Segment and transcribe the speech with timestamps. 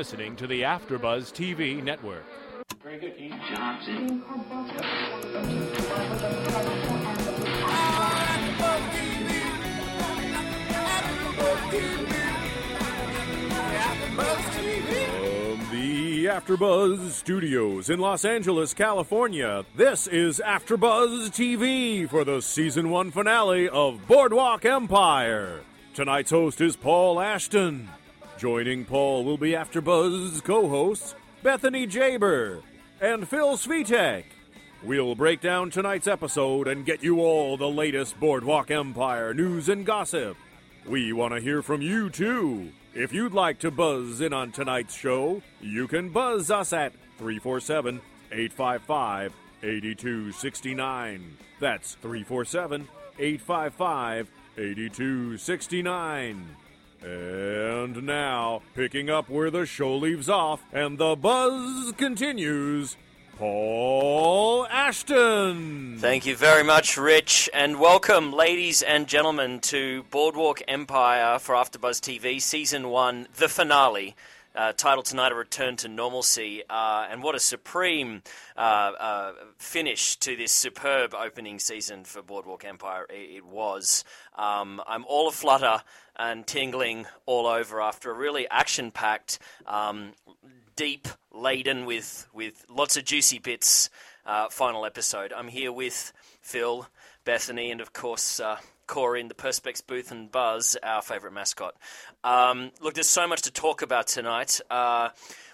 [0.00, 2.24] listening to the AfterBuzz TV network.
[2.82, 3.34] Very good, Keith.
[3.52, 4.22] Johnson.
[4.22, 4.40] From
[15.70, 23.10] the AfterBuzz Studios in Los Angeles, California, this is AfterBuzz TV for the season one
[23.10, 25.60] finale of Boardwalk Empire.
[25.92, 27.90] Tonight's host is Paul Ashton.
[28.40, 32.62] Joining Paul will be after AfterBuzz co-hosts Bethany Jaber
[32.98, 34.24] and Phil Svitek.
[34.82, 39.84] We'll break down tonight's episode and get you all the latest Boardwalk Empire news and
[39.84, 40.38] gossip.
[40.86, 42.70] We want to hear from you too.
[42.94, 48.00] If you'd like to buzz in on tonight's show, you can buzz us at 347
[48.32, 51.36] 855 8269.
[51.60, 52.88] That's 347
[53.18, 56.56] 855 8269.
[57.02, 62.98] And now, picking up where the show leaves off and the buzz continues,
[63.38, 65.96] Paul Ashton.
[65.98, 72.00] Thank you very much, Rich, and welcome, ladies and gentlemen, to Boardwalk Empire for AfterBuzz
[72.00, 74.14] TV Season One, the finale.
[74.54, 78.22] Uh, tonight, "A Return to Normalcy," uh, and what a supreme
[78.56, 84.04] uh, uh finish to this superb opening season for Boardwalk Empire it, it was.
[84.34, 85.82] Um, I'm all aflutter
[86.16, 90.14] and tingling all over after a really action-packed, um,
[90.74, 93.88] deep, laden with with lots of juicy bits.
[94.26, 95.32] Uh, final episode.
[95.32, 96.88] I'm here with Phil,
[97.24, 98.58] Bethany, and of course uh,
[98.90, 101.76] Corey in the Perspex booth and Buzz, our favourite mascot.
[102.24, 104.60] Um, look, there's so much to talk about tonight.
[104.68, 105.10] Uh,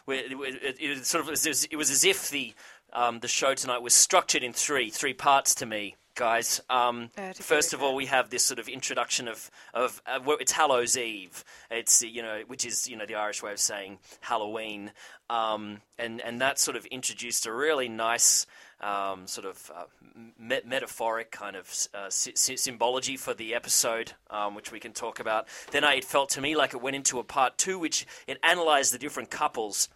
[0.09, 2.55] it, it, it, sort of it was as if the
[2.95, 6.63] um, the show tonight was structured in three three parts to me guys.
[6.71, 10.97] Um, first of all, we have this sort of introduction of of uh, it's Hallows
[10.97, 11.45] Eve.
[11.71, 14.91] It's you know which is you know the Irish way of saying Halloween,
[15.31, 18.47] um, and and that sort of introduced a really nice.
[18.79, 19.85] Um, sort of uh,
[20.39, 25.19] met- metaphoric kind of uh, sy- symbology for the episode, um, which we can talk
[25.19, 25.49] about.
[25.71, 28.39] Then I, it felt to me like it went into a part two, which it
[28.43, 29.89] analysed the different couples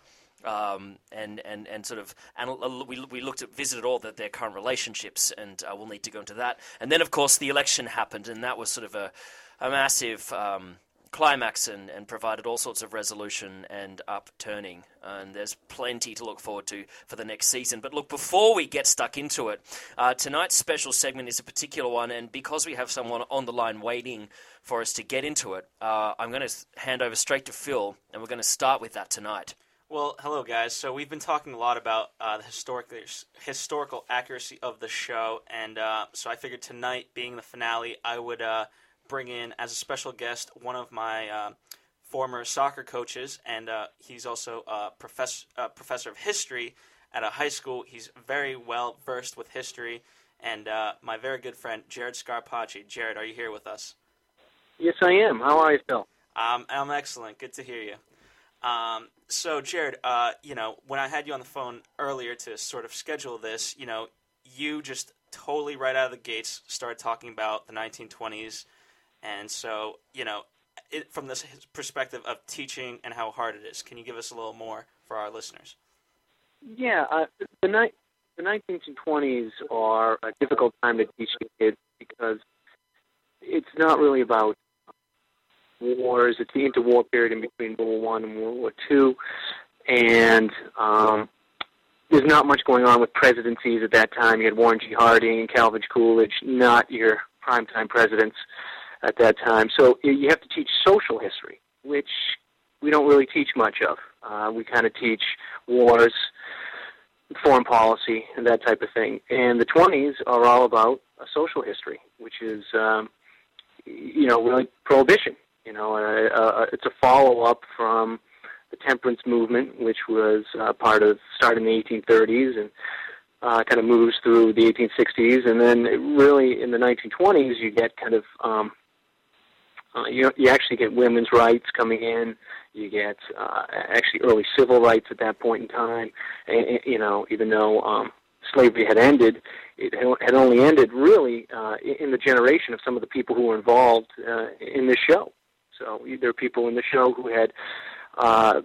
[0.45, 2.51] um, and and and sort of and
[2.87, 6.11] we we looked at visited all the, their current relationships, and uh, we'll need to
[6.11, 6.61] go into that.
[6.81, 9.13] And then, of course, the election happened, and that was sort of a
[9.61, 10.33] a massive.
[10.33, 10.77] Um,
[11.11, 14.85] climax and, and provided all sorts of resolution and upturning.
[15.03, 17.81] And there's plenty to look forward to for the next season.
[17.81, 19.61] But look, before we get stuck into it,
[19.99, 22.11] uh, tonight's special segment is a particular one.
[22.11, 24.29] And because we have someone on the line waiting
[24.63, 27.97] for us to get into it, uh, I'm going to hand over straight to Phil,
[28.13, 29.55] and we're going to start with that tonight.
[29.89, 30.73] Well, hello guys.
[30.77, 32.97] So we've been talking a lot about uh, the historical
[33.45, 38.21] historical accuracy of the show, and uh, so I figured tonight, being the finale, I
[38.21, 38.67] would uh,
[39.11, 41.51] bring in as a special guest one of my uh,
[42.05, 46.77] former soccer coaches, and uh, he's also a professor professor of history
[47.13, 47.85] at a high school.
[47.87, 50.03] He's very well versed with history,
[50.39, 52.87] and uh, my very good friend Jared Scarpacci.
[52.87, 53.97] Jared, are you here with us?
[54.79, 55.41] Yes, I am.
[55.41, 56.07] How are you, Phil?
[56.37, 57.39] Um, I'm excellent.
[57.39, 57.97] Good to hear you.
[58.67, 62.57] Um, so, Jared, uh, you know, when I had you on the phone earlier to
[62.57, 64.07] sort of schedule this, you know,
[64.45, 68.67] you just totally right out of the gates started talking about the 1920s.
[69.23, 70.43] And so, you know,
[70.91, 74.31] it, from this perspective of teaching and how hard it is, can you give us
[74.31, 75.77] a little more for our listeners?
[76.63, 77.27] Yeah, uh,
[77.63, 77.93] the, ni-
[78.37, 82.39] the 1920s are a difficult time to teach kids because
[83.43, 84.57] it's not really about
[85.81, 86.37] wars.
[86.39, 89.17] It's the interwar period in between World War One and World War Two,
[89.89, 91.29] and um,
[92.11, 94.41] there's not much going on with presidencies at that time.
[94.41, 94.93] You had Warren G.
[94.93, 98.37] Harding and Calvin Coolidge, not your primetime presidents
[99.03, 99.69] at that time.
[99.79, 102.09] So you have to teach social history, which
[102.83, 103.99] we don't really teach much of.
[104.23, 105.23] Uh, we kind of teach
[105.67, 106.13] wars,
[107.43, 109.21] foreign policy, and that type of thing.
[109.31, 113.09] And the 20s are all about a social history, which is, um,
[113.85, 115.37] you know, really prohibition.
[115.65, 118.19] You know, uh, uh, it's a follow up from
[118.71, 122.71] the temperance movement, which was uh, part of started in the 1830s and
[123.43, 125.85] uh, kind of moves through the 1860s, and then
[126.17, 128.73] really in the 1920s you get kind of um,
[129.97, 132.37] uh, you you actually get women's rights coming in.
[132.73, 136.11] You get uh, actually early civil rights at that point in time.
[136.47, 138.13] And, you know, even though um,
[138.55, 139.43] slavery had ended,
[139.77, 143.47] it had only ended really uh, in the generation of some of the people who
[143.47, 145.33] were involved uh, in this show.
[145.79, 147.53] So there are people in the show who had
[148.19, 148.61] uh,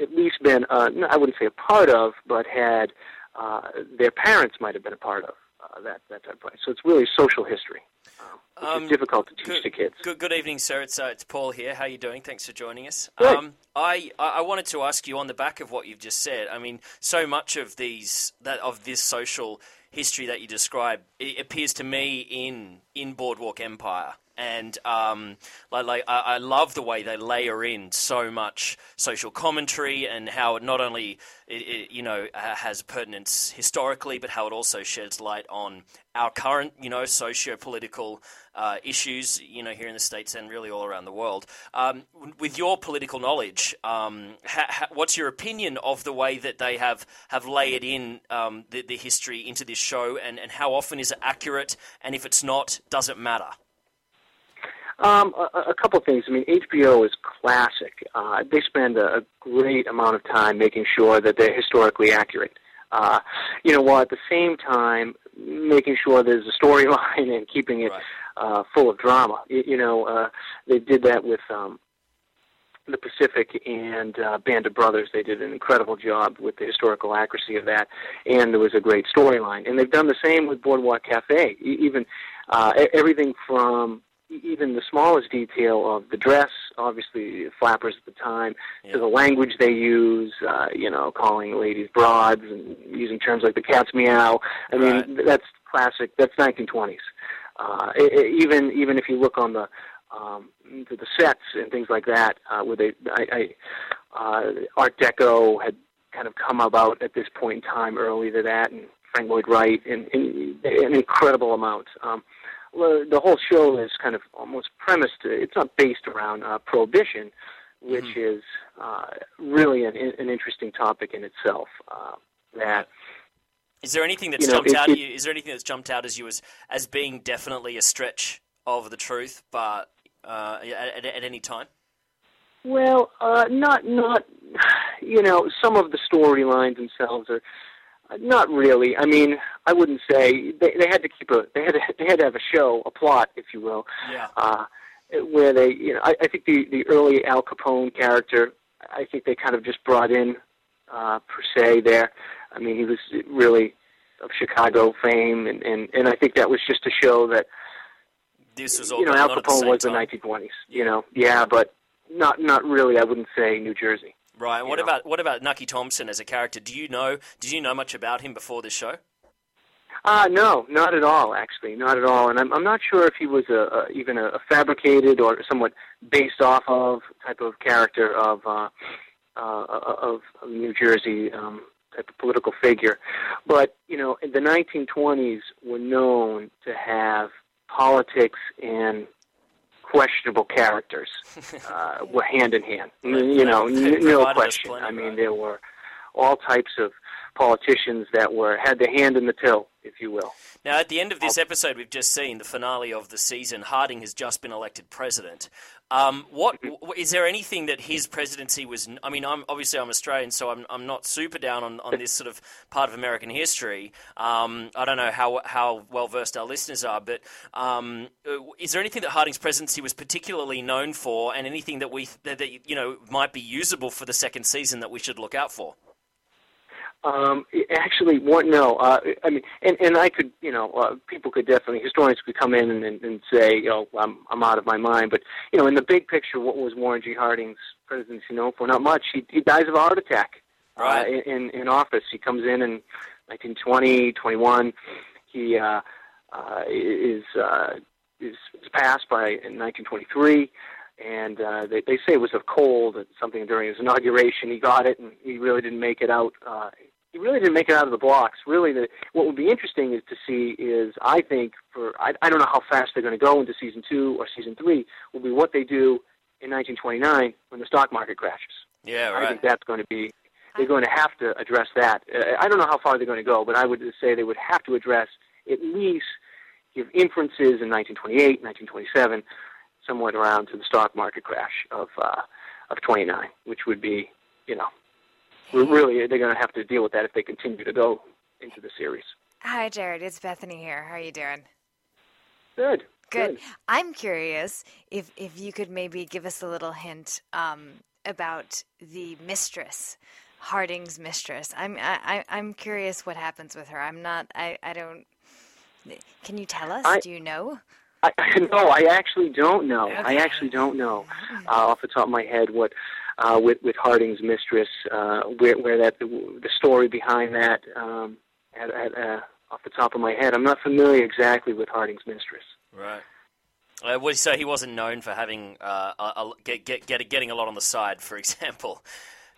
[0.00, 2.92] at least been, uh, I wouldn't say a part of, but had
[3.38, 3.62] uh,
[3.98, 6.52] their parents might have been a part of uh, that that type of play.
[6.64, 7.80] So it's really social history,
[8.56, 9.94] um, Um, difficult to teach good- to kids.
[10.02, 10.82] Good, good evening, sir.
[10.82, 11.74] It's uh, it's Paul here.
[11.74, 12.20] How are you doing?
[12.22, 13.08] Thanks for joining us.
[13.16, 13.34] Good.
[13.36, 16.18] Um, I I I wanted to ask you on the back of what you've just
[16.22, 16.48] said.
[16.48, 21.40] I mean, so much of these that of this social history that you describe it
[21.40, 24.14] appears to me in in Boardwalk Empire.
[24.40, 25.36] And um,
[25.70, 30.30] like, like I, I love the way they layer in so much social commentary and
[30.30, 34.82] how it not only it, it, you know has pertinence historically, but how it also
[34.82, 35.82] sheds light on
[36.14, 38.22] our current you know socio-political
[38.54, 41.44] uh, issues you know here in the states and really all around the world.
[41.74, 42.04] Um,
[42.38, 46.78] with your political knowledge, um, ha, ha, what's your opinion of the way that they
[46.78, 50.98] have have layered in um, the, the history into this show, and, and how often
[50.98, 51.76] is it accurate?
[52.00, 53.50] And if it's not, does it matter?
[55.00, 56.24] Um, a, a couple of things.
[56.28, 58.06] I mean, HBO is classic.
[58.14, 62.52] Uh, they spend a, a great amount of time making sure that they're historically accurate.
[62.92, 63.20] Uh,
[63.64, 67.90] you know, while at the same time making sure there's a storyline and keeping it
[67.92, 68.02] Right.
[68.36, 69.42] uh, full of drama.
[69.48, 70.28] You, you know, uh,
[70.68, 71.78] they did that with um,
[72.86, 75.08] the Pacific and uh, Band of Brothers.
[75.12, 77.88] They did an incredible job with the historical accuracy of that,
[78.26, 79.68] and there was a great storyline.
[79.68, 81.56] And they've done the same with Boardwalk Cafe.
[81.62, 82.04] E- even
[82.48, 88.54] uh, everything from even the smallest detail of the dress, obviously flappers at the time,
[88.84, 88.92] Yeah.
[88.92, 93.54] to the language they use, uh, you know, calling ladies broads and using terms like
[93.54, 94.40] the cat's meow.
[94.72, 95.06] I mean, Right.
[95.06, 96.12] th- that's classic.
[96.16, 97.00] That's 1920s.
[97.56, 99.68] Uh, e- e- even even if you look on the
[100.12, 100.48] um,
[100.88, 103.54] to the sets and things like that, uh, where they I, I,
[104.18, 105.76] uh, Art Deco had
[106.12, 109.46] kind of come about at this point in time early to that, and Frank Lloyd
[109.46, 111.86] Wright, and, and an incredible amount.
[112.02, 112.24] Um,
[112.72, 115.14] the whole show is kind of almost premised.
[115.24, 117.30] It's not based around uh, prohibition,
[117.80, 118.42] which is
[118.80, 119.06] uh,
[119.38, 121.68] really an, an interesting topic in itself.
[121.88, 122.12] Uh,
[122.56, 122.88] that
[123.82, 125.08] Is there anything that's You know, jumped it- out it- you?
[125.14, 128.90] Is there anything that's jumped out as you as as being definitely a stretch of
[128.90, 129.90] the truth, but
[130.24, 131.66] uh, at, at, any time?
[132.64, 134.24] Well, uh, not not
[135.02, 137.42] you know some of the storylines themselves are
[138.18, 138.96] not really.
[138.96, 139.36] I mean,
[139.66, 142.24] I wouldn't say they they had to keep a they had to, they had to
[142.24, 144.28] have a show, a plot, if you will, Yeah.
[144.36, 144.64] uh,
[145.30, 148.52] where they you know I, I think the the early Al Capone character
[148.90, 150.36] I think they kind of just brought in
[150.92, 152.12] uh, per se there.
[152.52, 152.98] I mean, he was
[153.28, 153.74] really
[154.22, 157.46] of Chicago fame, and and and I think that was just to show that
[158.56, 159.92] This was all you know Al on at the Capone was time.
[159.92, 160.48] the 1920s.
[160.68, 161.74] You know, yeah, but
[162.12, 162.98] not not really.
[162.98, 164.14] I wouldn't say New Jersey.
[164.40, 164.62] Right.
[164.62, 164.84] What know.
[164.84, 166.60] about what about Nucky Thompson as a character?
[166.60, 167.18] Do you know?
[167.40, 168.94] Did you know much about him before this show?
[170.02, 171.34] Uh, no, not at all.
[171.34, 172.30] Actually, not at all.
[172.30, 175.36] And I'm I'm not sure if he was a, a even a, a fabricated or
[175.46, 175.74] somewhat
[176.10, 178.70] based off of type of character of uh,
[179.36, 179.64] uh,
[180.02, 181.60] of, of New Jersey um,
[181.94, 182.98] type of political figure.
[183.46, 187.28] But you know, in the 1920s were known to have
[187.68, 189.06] politics and
[189.90, 191.08] questionable characters
[191.70, 192.90] uh, were hand in hand.
[193.02, 194.72] You know, n- no question.
[194.72, 195.60] I mean, there were
[196.14, 196.92] all types of
[197.40, 200.32] politicians that were had their hand in the till, if you will.
[200.62, 203.62] Now, at the end of this episode, we've just seen the finale of the season.
[203.62, 205.48] Harding has just been elected president.
[205.90, 206.92] Um, what Mm-hmm.
[206.98, 208.88] is there anything that his presidency was?
[209.02, 212.12] I mean, I'm obviously I'm Australian, so I'm I'm not super down on, on this
[212.12, 212.40] sort of
[212.70, 213.92] part of American history.
[214.18, 217.20] Um, I don't know how how well versed our listeners are, but
[217.54, 221.90] um, uh, is there anything that Harding's presidency was particularly known for, and anything that
[221.90, 225.18] we that, that you know might be usable for the second season that we should
[225.18, 225.74] look out for?
[227.02, 228.76] Um, actually, one no.
[228.76, 232.36] Uh, I mean, and and I could, you know, uh, people could definitely historians could
[232.38, 235.10] come in and, and, and say, you know, I'm I'm out of my mind.
[235.10, 237.14] But you know, in the big picture, what was Warren G.
[237.14, 238.66] Harding's presidency known for?
[238.66, 239.02] Not much.
[239.14, 240.42] He he dies of a heart attack
[240.76, 241.26] uh, Right.
[241.26, 242.04] in in office.
[242.12, 242.82] He comes in in
[243.28, 244.72] 1920, 21.
[245.32, 245.80] He uh,
[246.34, 247.76] uh, is uh,
[248.20, 250.50] is, is passed by in 1923
[251.02, 254.50] and uh, they, they say it was a cold and something during his inauguration.
[254.50, 256.34] He got it, and he really didn't make it out.
[256.46, 256.68] Uh,
[257.12, 258.38] he really didn't make it out of the blocks.
[258.46, 262.30] Really, the, what would be interesting is to see is I think for I, I
[262.30, 265.20] don't know how fast they're going to go into season two or season three will
[265.20, 266.00] be what they do
[266.40, 268.40] in 1929 when the stock market crashes.
[268.84, 269.24] Yeah, right.
[269.24, 270.10] I think that's going to be
[270.56, 272.02] they're going to have to address that.
[272.14, 274.24] Uh, I don't know how far they're going to go, but I would say they
[274.24, 275.08] would have to address
[275.50, 276.06] at least
[276.74, 279.22] give inferences in 1928, 1927,
[279.86, 282.22] somewhat around to the stock market crash of uh,
[282.70, 284.08] of 29, which would be,
[284.46, 284.68] you know,
[285.52, 288.00] really they're going to have to deal with that if they continue to go
[288.40, 289.04] into the series.
[289.40, 290.02] Hi, Jared.
[290.02, 290.84] It's Bethany here.
[290.84, 291.42] How are you doing?
[292.56, 292.84] Good.
[293.10, 293.38] Good.
[293.68, 297.70] I'm curious if if you could maybe give us a little hint um,
[298.06, 299.96] about the mistress,
[300.38, 301.52] Harding's mistress.
[301.56, 303.80] I'm I, I, I'm curious what happens with her.
[303.80, 304.26] I'm not.
[304.34, 305.04] I, I don't.
[306.22, 306.84] Can you tell us?
[306.86, 307.58] I- Do you know?
[308.02, 309.90] I, no, I actually don't know.
[309.90, 311.04] I actually don't know
[311.46, 312.72] uh, off the top of my head what
[313.20, 317.60] uh, with with Harding's mistress, uh, where where that the, the story behind that.
[317.76, 318.16] Um,
[318.60, 322.02] at, at, uh, off the top of my head, I'm not familiar exactly with Harding's
[322.06, 322.44] mistress.
[322.72, 323.02] Right.
[323.82, 327.30] Uh, well, so he wasn't known for having uh, a, a, get, get, get, getting
[327.30, 328.82] a lot on the side, for example.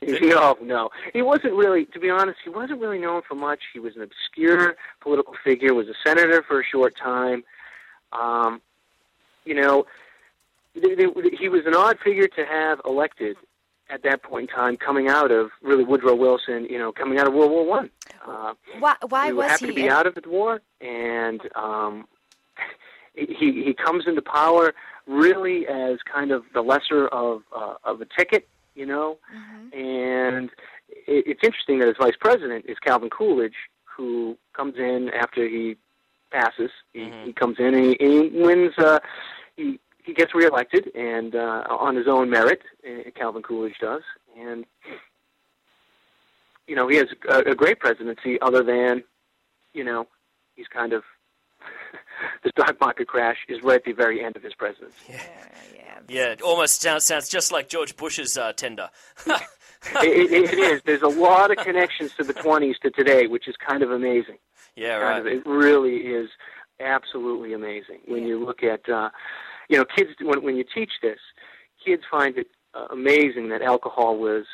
[0.04, 0.90] No, no.
[1.12, 3.60] He wasn't really, to be honest, he wasn't really known for much.
[3.72, 7.44] He was an obscure political figure, was a senator for a short time.
[8.12, 8.60] Um,
[9.44, 9.86] you know,
[10.74, 13.36] he was an odd figure to have elected
[13.90, 17.26] at that point in time, coming out of really Woodrow Wilson, you know, coming out
[17.26, 17.90] of World War One.
[18.26, 19.76] Uh, Why, why he was happened he?
[19.76, 22.06] to be out of the war, and um,
[23.14, 24.74] he he comes into power
[25.06, 29.18] really as kind of the lesser of uh, of a ticket, you know.
[29.34, 29.74] Mhm.
[29.74, 30.50] And
[30.88, 35.76] it, it's interesting that his vice president is Calvin Coolidge, who comes in after he
[36.30, 36.70] passes.
[36.92, 37.24] He, Mhm.
[37.26, 38.72] he comes in and he, and he wins.
[38.78, 39.00] Uh,
[39.56, 44.02] he he gets reelected, and uh, on his own merit, uh, Calvin Coolidge does,
[44.38, 44.64] and
[46.66, 48.40] you know he has a, a great presidency.
[48.40, 49.04] Other than,
[49.74, 50.06] you know,
[50.56, 51.04] he's kind of
[52.44, 54.96] the stock market crash is right at the very end of his presidency.
[55.08, 55.20] Yeah,
[55.74, 55.98] yeah.
[56.08, 58.90] Yeah, it almost sounds, sounds just like George Bush's uh, tender.
[59.26, 59.36] it,
[60.02, 60.82] it, it is.
[60.84, 64.38] There's a lot of connections to the 20s to today, which is kind of amazing.
[64.74, 65.20] yeah, Kind right.
[65.20, 66.28] of, it really is
[66.80, 69.10] absolutely amazing when you look at, uh,
[69.72, 70.10] you know, kids.
[70.20, 71.18] When, when you teach this,
[71.84, 74.44] kids find it uh, amazing that alcohol was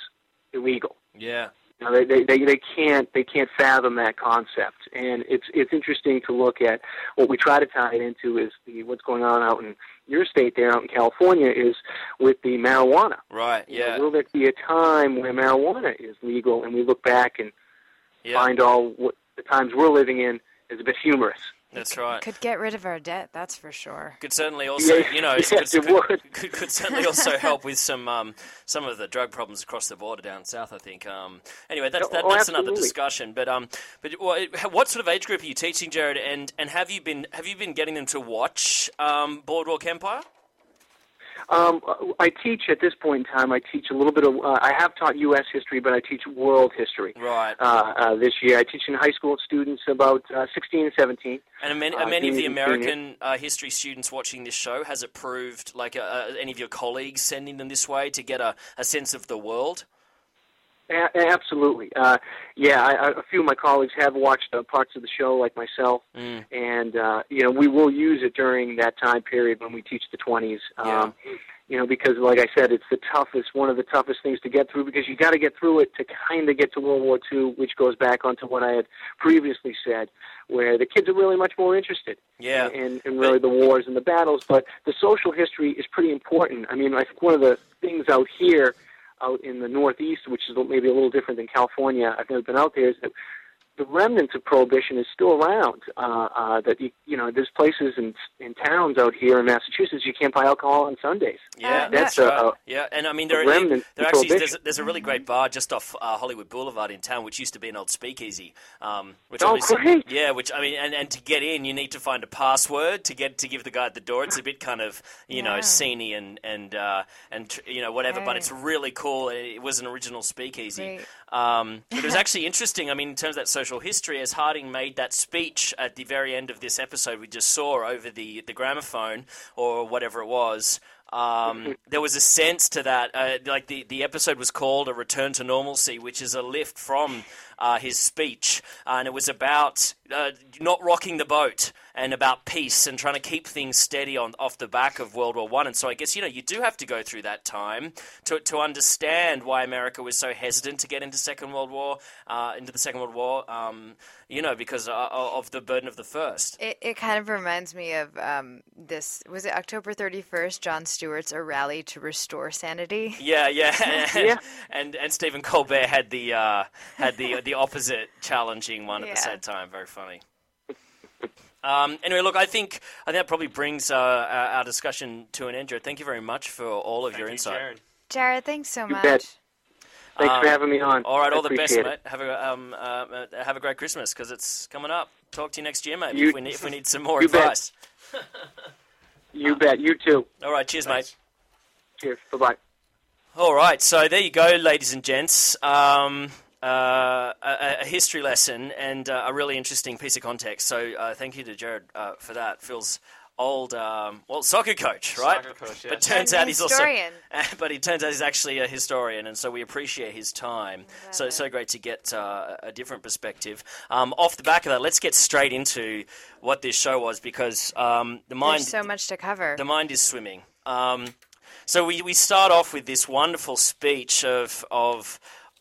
[0.52, 0.94] illegal.
[1.18, 1.48] Yeah.
[1.80, 5.72] You know, they, they they they can't they can't fathom that concept, and it's it's
[5.72, 6.80] interesting to look at
[7.16, 9.76] what we try to tie it into is the what's going on out in
[10.08, 11.76] your state there out in California is
[12.18, 13.18] with the marijuana.
[13.30, 13.64] Right.
[13.68, 13.98] You know, Yeah.
[13.98, 17.52] will there be a time where marijuana is legal and we look back and
[18.24, 18.34] Yeah.
[18.40, 21.40] find all what the times we're living in is a bit humorous?
[21.72, 22.22] That's right.
[22.22, 24.16] Could get rid of our debt, that's for sure.
[24.20, 26.32] Could certainly also, Yeah, you know, yes, could, it could, would.
[26.32, 28.34] could, could certainly also help with some um,
[28.64, 30.72] some of the drug problems across the border down south.
[30.72, 31.06] I think.
[31.06, 33.34] Um, anyway, that's Oh, that, oh, that's another discussion.
[33.34, 33.68] But um,
[34.00, 36.16] but what, what sort of age group are you teaching, Jared?
[36.16, 40.22] And and have you been have you been getting them to watch um, Boardwalk Empire?
[41.50, 41.80] Um,
[42.20, 43.52] I teach at this point in time.
[43.52, 44.36] I teach a little bit of.
[44.36, 45.44] Uh, I have taught U.S.
[45.52, 47.14] history, but I teach world history.
[47.16, 47.54] Right.
[47.58, 51.40] Uh, uh, this year, I teach in high school students about uh, 16 and 17.
[51.62, 54.84] And are many, uh, are many of the American uh, history students watching this show
[54.84, 58.40] has it proved like uh, any of your colleagues sending them this way to get
[58.40, 59.86] a, a sense of the world?
[60.90, 61.90] A- absolutely.
[61.94, 62.18] Uh,
[62.56, 65.34] yeah, I, I, a few of my colleagues have watched uh, parts of the show,
[65.36, 66.44] like myself, Mm.
[66.50, 70.04] and uh, you know we will use it during that time period when we teach
[70.10, 70.58] the 20s.
[70.78, 71.14] Um,
[71.70, 74.48] You know, because like I said, it's the toughest, one of the toughest things to
[74.48, 77.02] get through because you got to get through it to kind of get to World
[77.02, 78.86] War II, which goes back onto what I had
[79.18, 80.08] previously said,
[80.46, 82.70] where the kids are really much more interested Yeah.
[82.70, 84.44] in, in really the wars and the battles.
[84.48, 86.64] But the social history is pretty important.
[86.70, 88.74] I mean, I think one of the things out here,
[89.22, 92.56] out in the Northeast, which is maybe a little different than California, I've never been
[92.56, 93.12] out there, is that
[93.78, 95.82] the remnants of prohibition is still around.
[95.96, 100.04] Uh, uh, that you, you know, there's places in in towns out here in Massachusetts
[100.04, 101.38] you can't buy alcohol on Sundays.
[101.56, 102.24] Yeah, Uh, that's yeah.
[102.24, 102.38] right.
[102.44, 104.58] Uh, yeah, and I mean a there, remnant there of actually there's, prohibition.
[104.64, 107.60] there's a really great bar just off uh, Hollywood Boulevard in town, which used to
[107.60, 108.52] be an old speakeasy.
[108.82, 110.10] Um, which Oh, obviously- great.
[110.10, 113.04] Yeah, which I mean, and, and to get in, you need to find a password
[113.04, 114.24] to get to give the guy at the door.
[114.24, 115.60] It's a bit kind of you know Yeah.
[115.62, 119.28] sceney and and uh, and you know whatever, but it's really cool.
[119.28, 121.00] It was an original speakeasy.
[121.32, 122.90] Um, but it was actually interesting.
[122.90, 126.04] I mean, in terms of that social history, as Harding made that speech at the
[126.04, 130.26] very end of this episode we just saw over the the gramophone or whatever it
[130.26, 130.80] was.
[131.10, 134.94] Um, there was a sense to that, uh, like the, the episode was called "A
[134.94, 137.24] Return to Normalcy," which is a lift from
[137.58, 142.44] uh, his speech, uh, and it was about uh, not rocking the boat and about
[142.44, 145.66] peace and trying to keep things steady on off the back of World War One.
[145.66, 147.92] And so I guess you know you do have to go through that time
[148.24, 152.54] to to understand why America was so hesitant to get into Second World War, uh,
[152.56, 153.50] into the Second World War.
[153.50, 153.96] Um,
[154.28, 156.60] you know, because uh, of the burden of the first.
[156.60, 159.22] It, it kind of reminds me of um, this.
[159.28, 160.60] Was it October 31st?
[160.60, 163.16] Jon Stewart's A Rally to Restore Sanity.
[163.18, 164.38] Yeah, yeah, and, Yeah.
[164.70, 166.64] and and Stephen Colbert had the uh,
[166.96, 169.70] had the the opposite challenging one at the same time.
[169.70, 170.20] Very funny.
[171.64, 175.48] Um, anyway, look, I think I think that probably brings uh, our, our discussion to
[175.48, 175.68] an end.
[175.70, 175.82] Jared.
[175.82, 177.58] Thank you very much for all of Thank your you, insight.
[177.58, 177.80] Jared.
[178.10, 179.02] Jared, thanks so much.
[179.02, 179.36] Thanks
[180.18, 181.02] Um, for having me on.
[181.04, 181.98] All right, I all the best, appreciate mate.
[182.04, 183.04] Have a um, uh,
[183.42, 185.10] have a great Christmas because it's coming up.
[185.32, 187.22] Talk to you next year, maybe You- if we need if we need some more
[187.22, 187.40] You bet.
[187.42, 187.72] advice.
[189.34, 189.78] You bet.
[189.78, 190.26] You too.
[190.42, 191.14] All right, cheers, mate.
[192.00, 192.18] Cheers.
[192.32, 192.56] Bye bye.
[193.36, 195.54] All right, so there you go, ladies and gents.
[195.62, 196.30] Um,
[196.62, 200.66] uh, a, a history lesson and uh, a really interesting piece of context.
[200.66, 202.60] So uh, thank you to Jared uh, for that.
[202.62, 202.98] Phil's
[203.40, 205.42] old, um, well, soccer coach, right?
[205.44, 206.04] Soccer coach, But yes.
[206.06, 207.12] turns And out he's historian.
[207.32, 210.84] also, but he turns out he's actually a historian, and so we appreciate his time.
[211.12, 213.62] So it's so great to get uh, a different perspective.
[213.90, 216.04] Um, off the back of that, let's get straight into
[216.40, 219.54] what this show was because um, the mind There's so much to cover.
[219.56, 220.42] the mind is swimming.
[220.66, 221.06] Um,
[221.64, 225.20] so we, we start off with this wonderful speech of of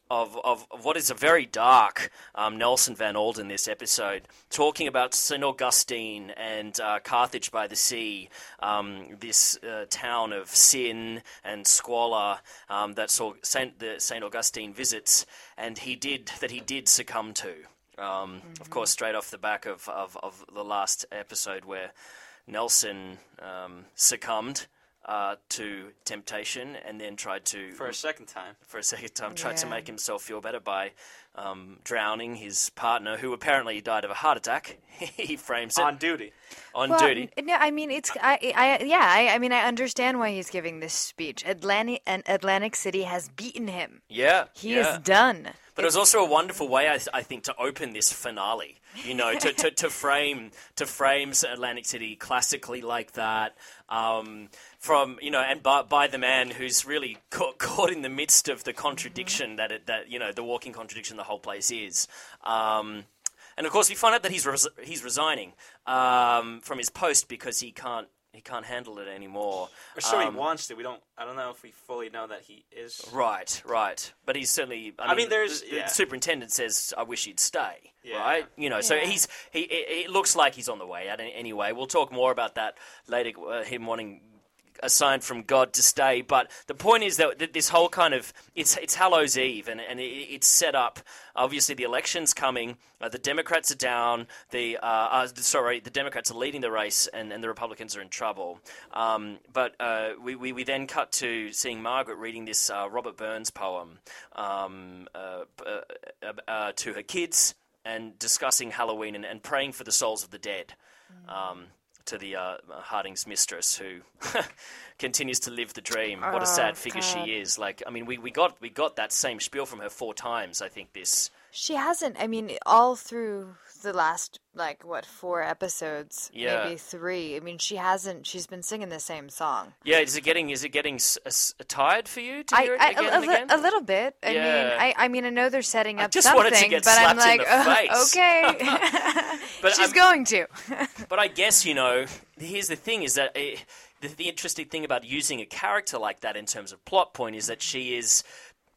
[0.10, 5.14] of, of, what is a very dark um, Nelson Van Alden this episode, talking about
[5.14, 5.44] St.
[5.44, 12.40] Augustine and uh, Carthage by the Sea, um, this uh, town of sin and squalor
[12.70, 14.24] um, that Saint, St.
[14.24, 15.26] Augustine visits,
[15.58, 17.54] and he did that he did succumb to.
[17.98, 21.92] Um, Of course, straight off the back of, of, of the last episode where
[22.46, 24.68] Nelson um, succumbed
[25.08, 28.56] uh, to temptation and then tried to For a second time.
[28.62, 30.92] for a second time tried to make himself feel better by
[31.36, 34.78] um, drowning his partner, who apparently died of a heart attack.
[34.90, 36.34] he frames it On duty.
[36.74, 37.30] on well, duty.
[37.42, 40.80] No, I mean it's I, I yeah I, I mean I understand why he's giving
[40.80, 41.44] this speech.
[41.46, 44.02] Atlantic and Atlantic City has beaten him.
[44.10, 44.94] Yeah, He yeah.
[44.96, 45.50] is done.
[45.76, 48.80] But it was also a wonderful way, I, th- I think, to open this finale.
[49.06, 53.56] You know, to, to, to frame to frame Atlantic City classically like that,
[53.88, 54.50] um,
[54.88, 58.48] from you know, and by, by the man who's really caught, caught in the midst
[58.48, 62.08] of the contradiction that it, that you know the walking contradiction the whole place is.
[62.44, 63.04] Um,
[63.58, 65.54] and of course, we find out that he's res- he's resigning
[65.86, 69.68] um, from his post because he can't he can't handle it anymore.
[69.96, 70.76] Or so Um, he wants to.
[70.76, 71.02] We don't.
[71.18, 73.04] I don't know if we fully know that he is.
[73.12, 74.14] Right, right.
[74.26, 74.94] But he's certainly.
[75.00, 78.20] I, I mean, there's- the, the superintendent says, "I wish he'd stay." Yeah.
[78.20, 78.46] Right.
[78.56, 79.62] You know, so he's he.
[79.62, 81.20] It, it looks like he's on the way out.
[81.20, 82.78] Anyway, we'll talk more about that
[83.08, 83.32] later.
[83.40, 84.22] Uh, him wanting
[84.82, 86.22] a sign from God to stay.
[86.22, 89.82] But the point is that th- this whole kind of it's it's Hallows Eve, and
[89.82, 91.00] and it, it's set up.
[91.36, 92.78] Obviously, the election's coming.
[93.00, 94.28] Uh, the Democrats are down.
[94.52, 98.02] The uh, uh, sorry, the Democrats are leading the race, and, and the Republicans are
[98.02, 98.60] in trouble.
[98.94, 103.18] Um, but uh, we, we we then cut to seeing Margaret reading this uh, Robert
[103.18, 104.00] Burns poem
[104.36, 105.82] um, uh, uh,
[106.24, 110.32] uh, uh, to her kids and discussing Halloween and, and praying for the souls of
[110.32, 110.74] the dead.
[111.30, 111.68] Um,
[112.08, 114.00] to the uh, Harding's mistress, who
[115.00, 116.22] continues to live the dream.
[116.22, 117.08] what a Oh, sad figure God.
[117.26, 117.58] she is.
[117.60, 120.62] Like, I mean, we, we got we got that same spiel from her four times.
[120.62, 121.30] I think this.
[121.60, 122.18] She hasn't.
[122.20, 126.66] I mean, all through the last like what four episodes, Yeah.
[126.66, 127.36] maybe three.
[127.36, 128.28] I mean, she hasn't.
[128.28, 129.74] She's been singing the same song.
[129.84, 132.76] Yeah, is it getting is it getting s- s- tired for you to I, hear
[132.76, 133.48] it I again a, again?
[133.50, 134.16] a little bit.
[134.24, 134.44] I Yeah.
[134.70, 136.84] mean, I, I mean, I know they're setting I up just something, wanted to get
[136.84, 140.46] but I'm slapped like, okay, But she's I'm- going to.
[141.10, 142.06] But I guess you know,
[142.40, 143.56] here's the thing: is that eh,
[144.02, 147.36] the, the interesting thing about using a character like that in terms of plot point
[147.36, 148.24] is that she is.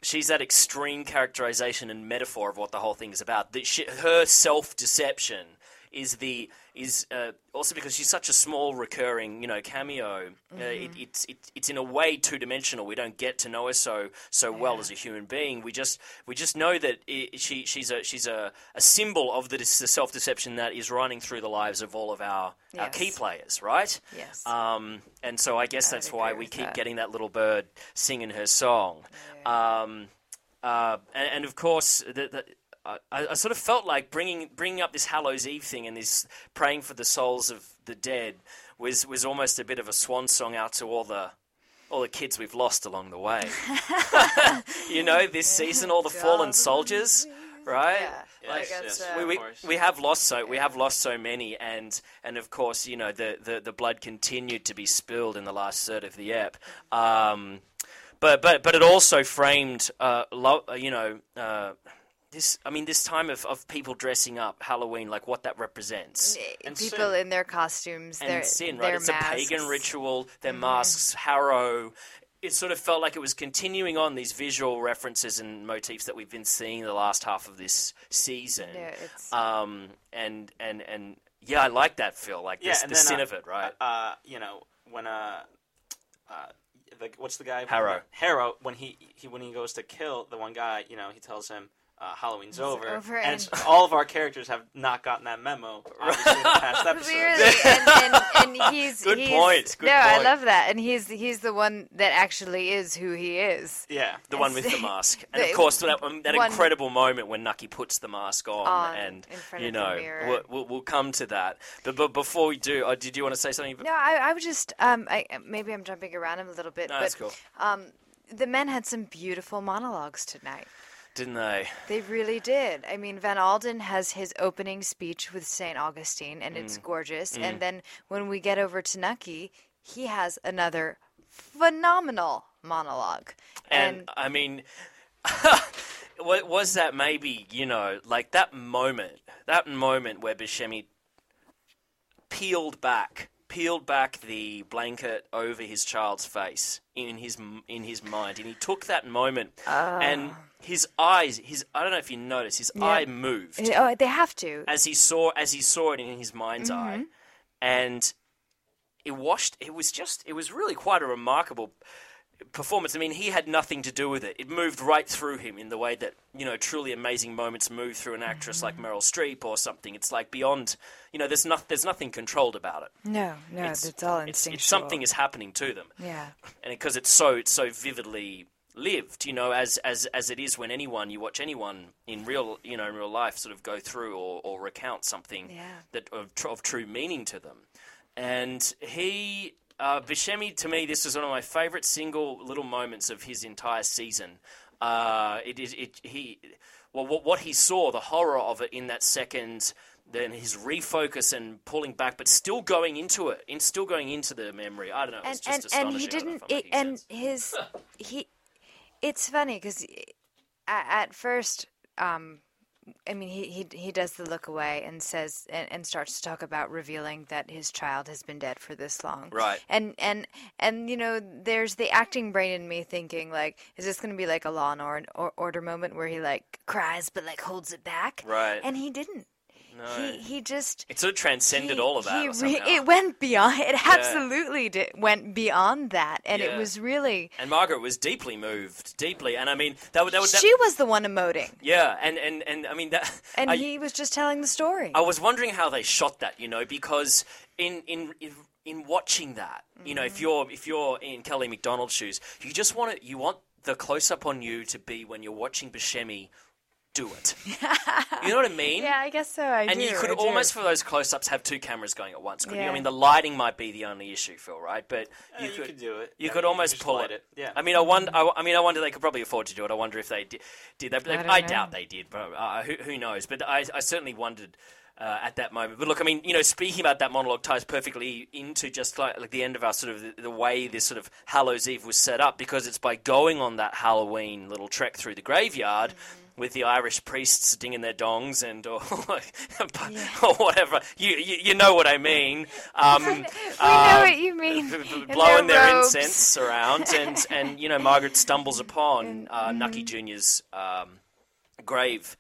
[0.02, 3.52] She's that extreme characterization and metaphor of what the whole thing is about.
[3.52, 5.46] That she, her self deception
[5.92, 10.30] is the is uh, also because she's such a small recurring you know cameo.
[10.52, 12.86] Uh, it, it's it, it's in a way two dimensional.
[12.86, 15.62] We don't get to know her so so well as a human being.
[15.62, 19.48] We just we just know that i she she's a she's a, a symbol of
[19.48, 22.88] the, the self deception that is running through the lives of all of our our
[22.88, 24.00] key players, right?
[24.16, 24.46] Yes.
[24.46, 26.74] Um, and so I guess I that's why we keep that.
[26.74, 29.02] getting that little bird singing her song.
[29.46, 30.08] Um,
[30.62, 32.44] uh, and, and of course, the, the,
[32.84, 36.26] I, I sort of felt like bringing bringing up this Hallows Eve thing and this
[36.54, 38.36] praying for the souls of the dead
[38.78, 41.30] was was almost a bit of a swan song out to all the
[41.90, 43.42] all the kids we've lost along the way.
[44.90, 47.26] you know, this season, all the fallen soldiers,
[47.64, 47.98] right?
[48.00, 51.56] Yeah, Like, I yes, we, we, we have lost so we have lost so many
[51.58, 55.44] and and of course you know the, the, the blood continued to be spilled in
[55.44, 56.56] the last third of the ep
[56.90, 57.60] um,
[58.20, 61.72] but but but it also framed uh, lo- uh, you know uh,
[62.30, 66.36] this I mean this time of, of people dressing up Halloween like what that represents.
[66.64, 67.20] And People sin.
[67.22, 69.00] in their costumes, and their sin their right?
[69.00, 70.28] It's a pagan ritual.
[70.40, 71.92] Their masks harrow.
[72.42, 76.16] It sort of felt like it was continuing on these visual references and motifs that
[76.16, 78.70] we've been seeing the last half of this season.
[78.74, 78.94] Yeah,
[79.32, 83.24] um, and and and yeah, I like that feel, Like Yeah, this, the sin uh,
[83.24, 83.72] of it, right?
[83.80, 85.40] Uh, you know when uh,
[86.30, 86.46] uh,
[87.00, 87.64] the, what's the guy?
[87.66, 88.02] Harrow.
[88.10, 88.54] Harrow.
[88.62, 91.48] When he, he when he goes to kill the one guy, you know, he tells
[91.48, 91.70] him.
[92.00, 95.84] Uh, Halloween's over, over, and, and- all of our characters have not gotten that memo.
[96.00, 97.04] Obviously, in the past.
[97.04, 101.08] Clearly, and, and, and he's Good he's, point, good no, I love that, and he's
[101.08, 103.86] he's the one that actually is who he is.
[103.90, 107.28] Yeah, the one with the mask, and of course that, um, that one- incredible moment
[107.28, 109.26] when Nucky puts the mask on, On, and
[109.58, 111.58] you know we'll, we'll, we'll come to that.
[111.84, 113.76] But but before we do, uh, did you want to say something?
[113.84, 116.88] No, I, I would just um, I maybe I'm jumping around him a little bit,
[116.88, 117.32] No, but that's cool.
[117.58, 117.88] um,
[118.34, 120.66] the men had some beautiful monologues tonight.
[121.14, 121.68] Didn't they?
[121.88, 122.84] They really did.
[122.90, 125.76] I mean, Van Alden has his opening speech with St.
[125.78, 126.60] Augustine, and Mm.
[126.60, 127.36] it's gorgeous.
[127.36, 133.32] And then when we get over to Nucky, he has another phenomenal monologue.
[133.70, 134.62] And, I mean,
[136.18, 140.86] wa- was that maybe you know like that moment, that moment where Buscemi
[142.28, 147.36] peeled back, peeled back the blanket over his child's face in his
[147.68, 149.98] in his mind, and he took that moment ah.
[149.98, 150.30] and
[150.62, 154.34] his eyes, his I don't know if you noticed, his eye moved oh, they have
[154.36, 154.64] to.
[154.66, 156.80] as he saw as he saw it in his mind's mm-hmm.
[156.80, 157.04] eye,
[157.60, 158.14] and
[159.04, 159.56] it washed.
[159.60, 160.22] It was just.
[160.24, 161.72] It was really quite a remarkable
[162.52, 162.94] performance.
[162.96, 164.36] I mean, he had nothing to do with it.
[164.38, 167.96] It moved right through him in the way that you know truly amazing moments move
[167.96, 168.86] through an actress like mm-hmm.
[168.86, 169.94] Meryl Streep or something.
[169.94, 170.76] It's like beyond.
[171.12, 171.68] You know, there's not.
[171.68, 172.88] There's nothing controlled about it.
[173.04, 174.54] No, no, it's, all instinctual.
[174.54, 176.28] it's something is happening to them Yeah.
[176.62, 180.56] and because it's so it's so vividly lived, you know, as as as it is
[180.56, 183.80] when anyone you watch anyone in real you know in real life sort of go
[183.80, 185.64] through or, or recount something Yeah.
[185.92, 187.56] that of, of true meaning to them,
[188.16, 189.54] and he.
[189.80, 193.44] Uh, Buscemi, to me, this is one of my favourite single little moments of his
[193.44, 194.32] entire season.
[194.80, 196.38] Uh, it is it he,
[196.92, 199.72] well, what, what he saw, the horror of it in that second,
[200.12, 204.34] then his refocus and pulling back, but still going into it, in still going into
[204.34, 204.92] the memory.
[204.92, 205.30] I don't know.
[205.30, 207.06] It's and just and and he I don't know didn't it, and sense.
[207.08, 207.56] his
[207.98, 208.26] he
[209.00, 209.86] it's funny because
[210.68, 211.66] at, at first
[211.96, 212.40] um
[213.06, 216.22] i mean he, he he does the look away and says and, and starts to
[216.22, 219.60] talk about revealing that his child has been dead for this long Right.
[219.68, 220.26] and and
[220.58, 224.16] and you know there's the acting brain in me thinking like is this going to
[224.16, 227.40] be like a law and or, or, order moment where he like cries but like
[227.40, 228.60] holds it back Right.
[228.64, 229.26] and he didn't
[229.80, 229.86] No.
[230.12, 232.20] he he just It sort of transcended he- all of that.
[232.22, 233.58] he or re- it went beyond.
[233.60, 236.48] It absolutely did, went beyond that, and Yeah.
[236.54, 237.30] it was really.
[237.38, 240.76] and Margaret was deeply moved, deeply, and I mean that would that that, she was
[240.76, 243.10] the one emoting, yeah, and and and I mean that.
[243.36, 244.92] and I, he was just telling the story.
[244.94, 247.24] I was wondering how they shot that, you know, because
[247.58, 248.32] in in in,
[248.64, 250.06] in watching that, you know, Mm-hmm.
[250.14, 253.02] if you're if you're in Kelly Macdonald's shoes, you just want it.
[253.02, 256.28] You want the close up on you to be when you're watching Buscemi
[256.94, 257.34] do it.
[257.46, 258.82] you know what I mean?
[258.82, 259.42] yeah, I guess so.
[259.44, 259.86] I And do.
[259.86, 260.20] you could I do.
[260.20, 262.44] almost, for those close-ups, have two cameras going at once.
[262.44, 262.68] Couldn't you?
[262.68, 264.84] I mean, the lighting might be the only issue, Phil, right?
[264.88, 265.08] But
[265.40, 266.14] Uh, you could do it.
[266.18, 267.24] You I could mean, almost just pull light it.
[267.36, 267.52] Yeah.
[267.54, 268.10] I mean, I wonder.
[268.12, 269.70] I, I mean, I wonder they could probably afford to do it.
[269.70, 270.40] I wonder if they did.
[270.78, 271.16] Did they?
[271.16, 273.26] I I, doubt they did, but uh, who, who knows?
[273.26, 274.56] But I, I certainly wondered.
[274.98, 277.64] Uh, at that moment, but look, I mean, you know, speaking about that monologue ties
[277.64, 280.84] perfectly into just like, like the end of our sort of the, the way this
[280.84, 284.68] sort of Hallows Eve was set up, because it's by going on that Halloween little
[284.68, 285.94] trek through the graveyard
[286.36, 288.80] with the Irish priests dinging their dongs and or,
[290.22, 290.80] or whatever.
[290.96, 292.46] You, you you know what I mean?
[292.74, 293.24] Um, we know
[293.58, 294.68] what you mean.
[295.08, 295.94] Blowing their, robes.
[295.94, 301.00] incense around, and and you know Margaret stumbles upon uh, Nucky Junior's um,
[301.64, 302.16] grave,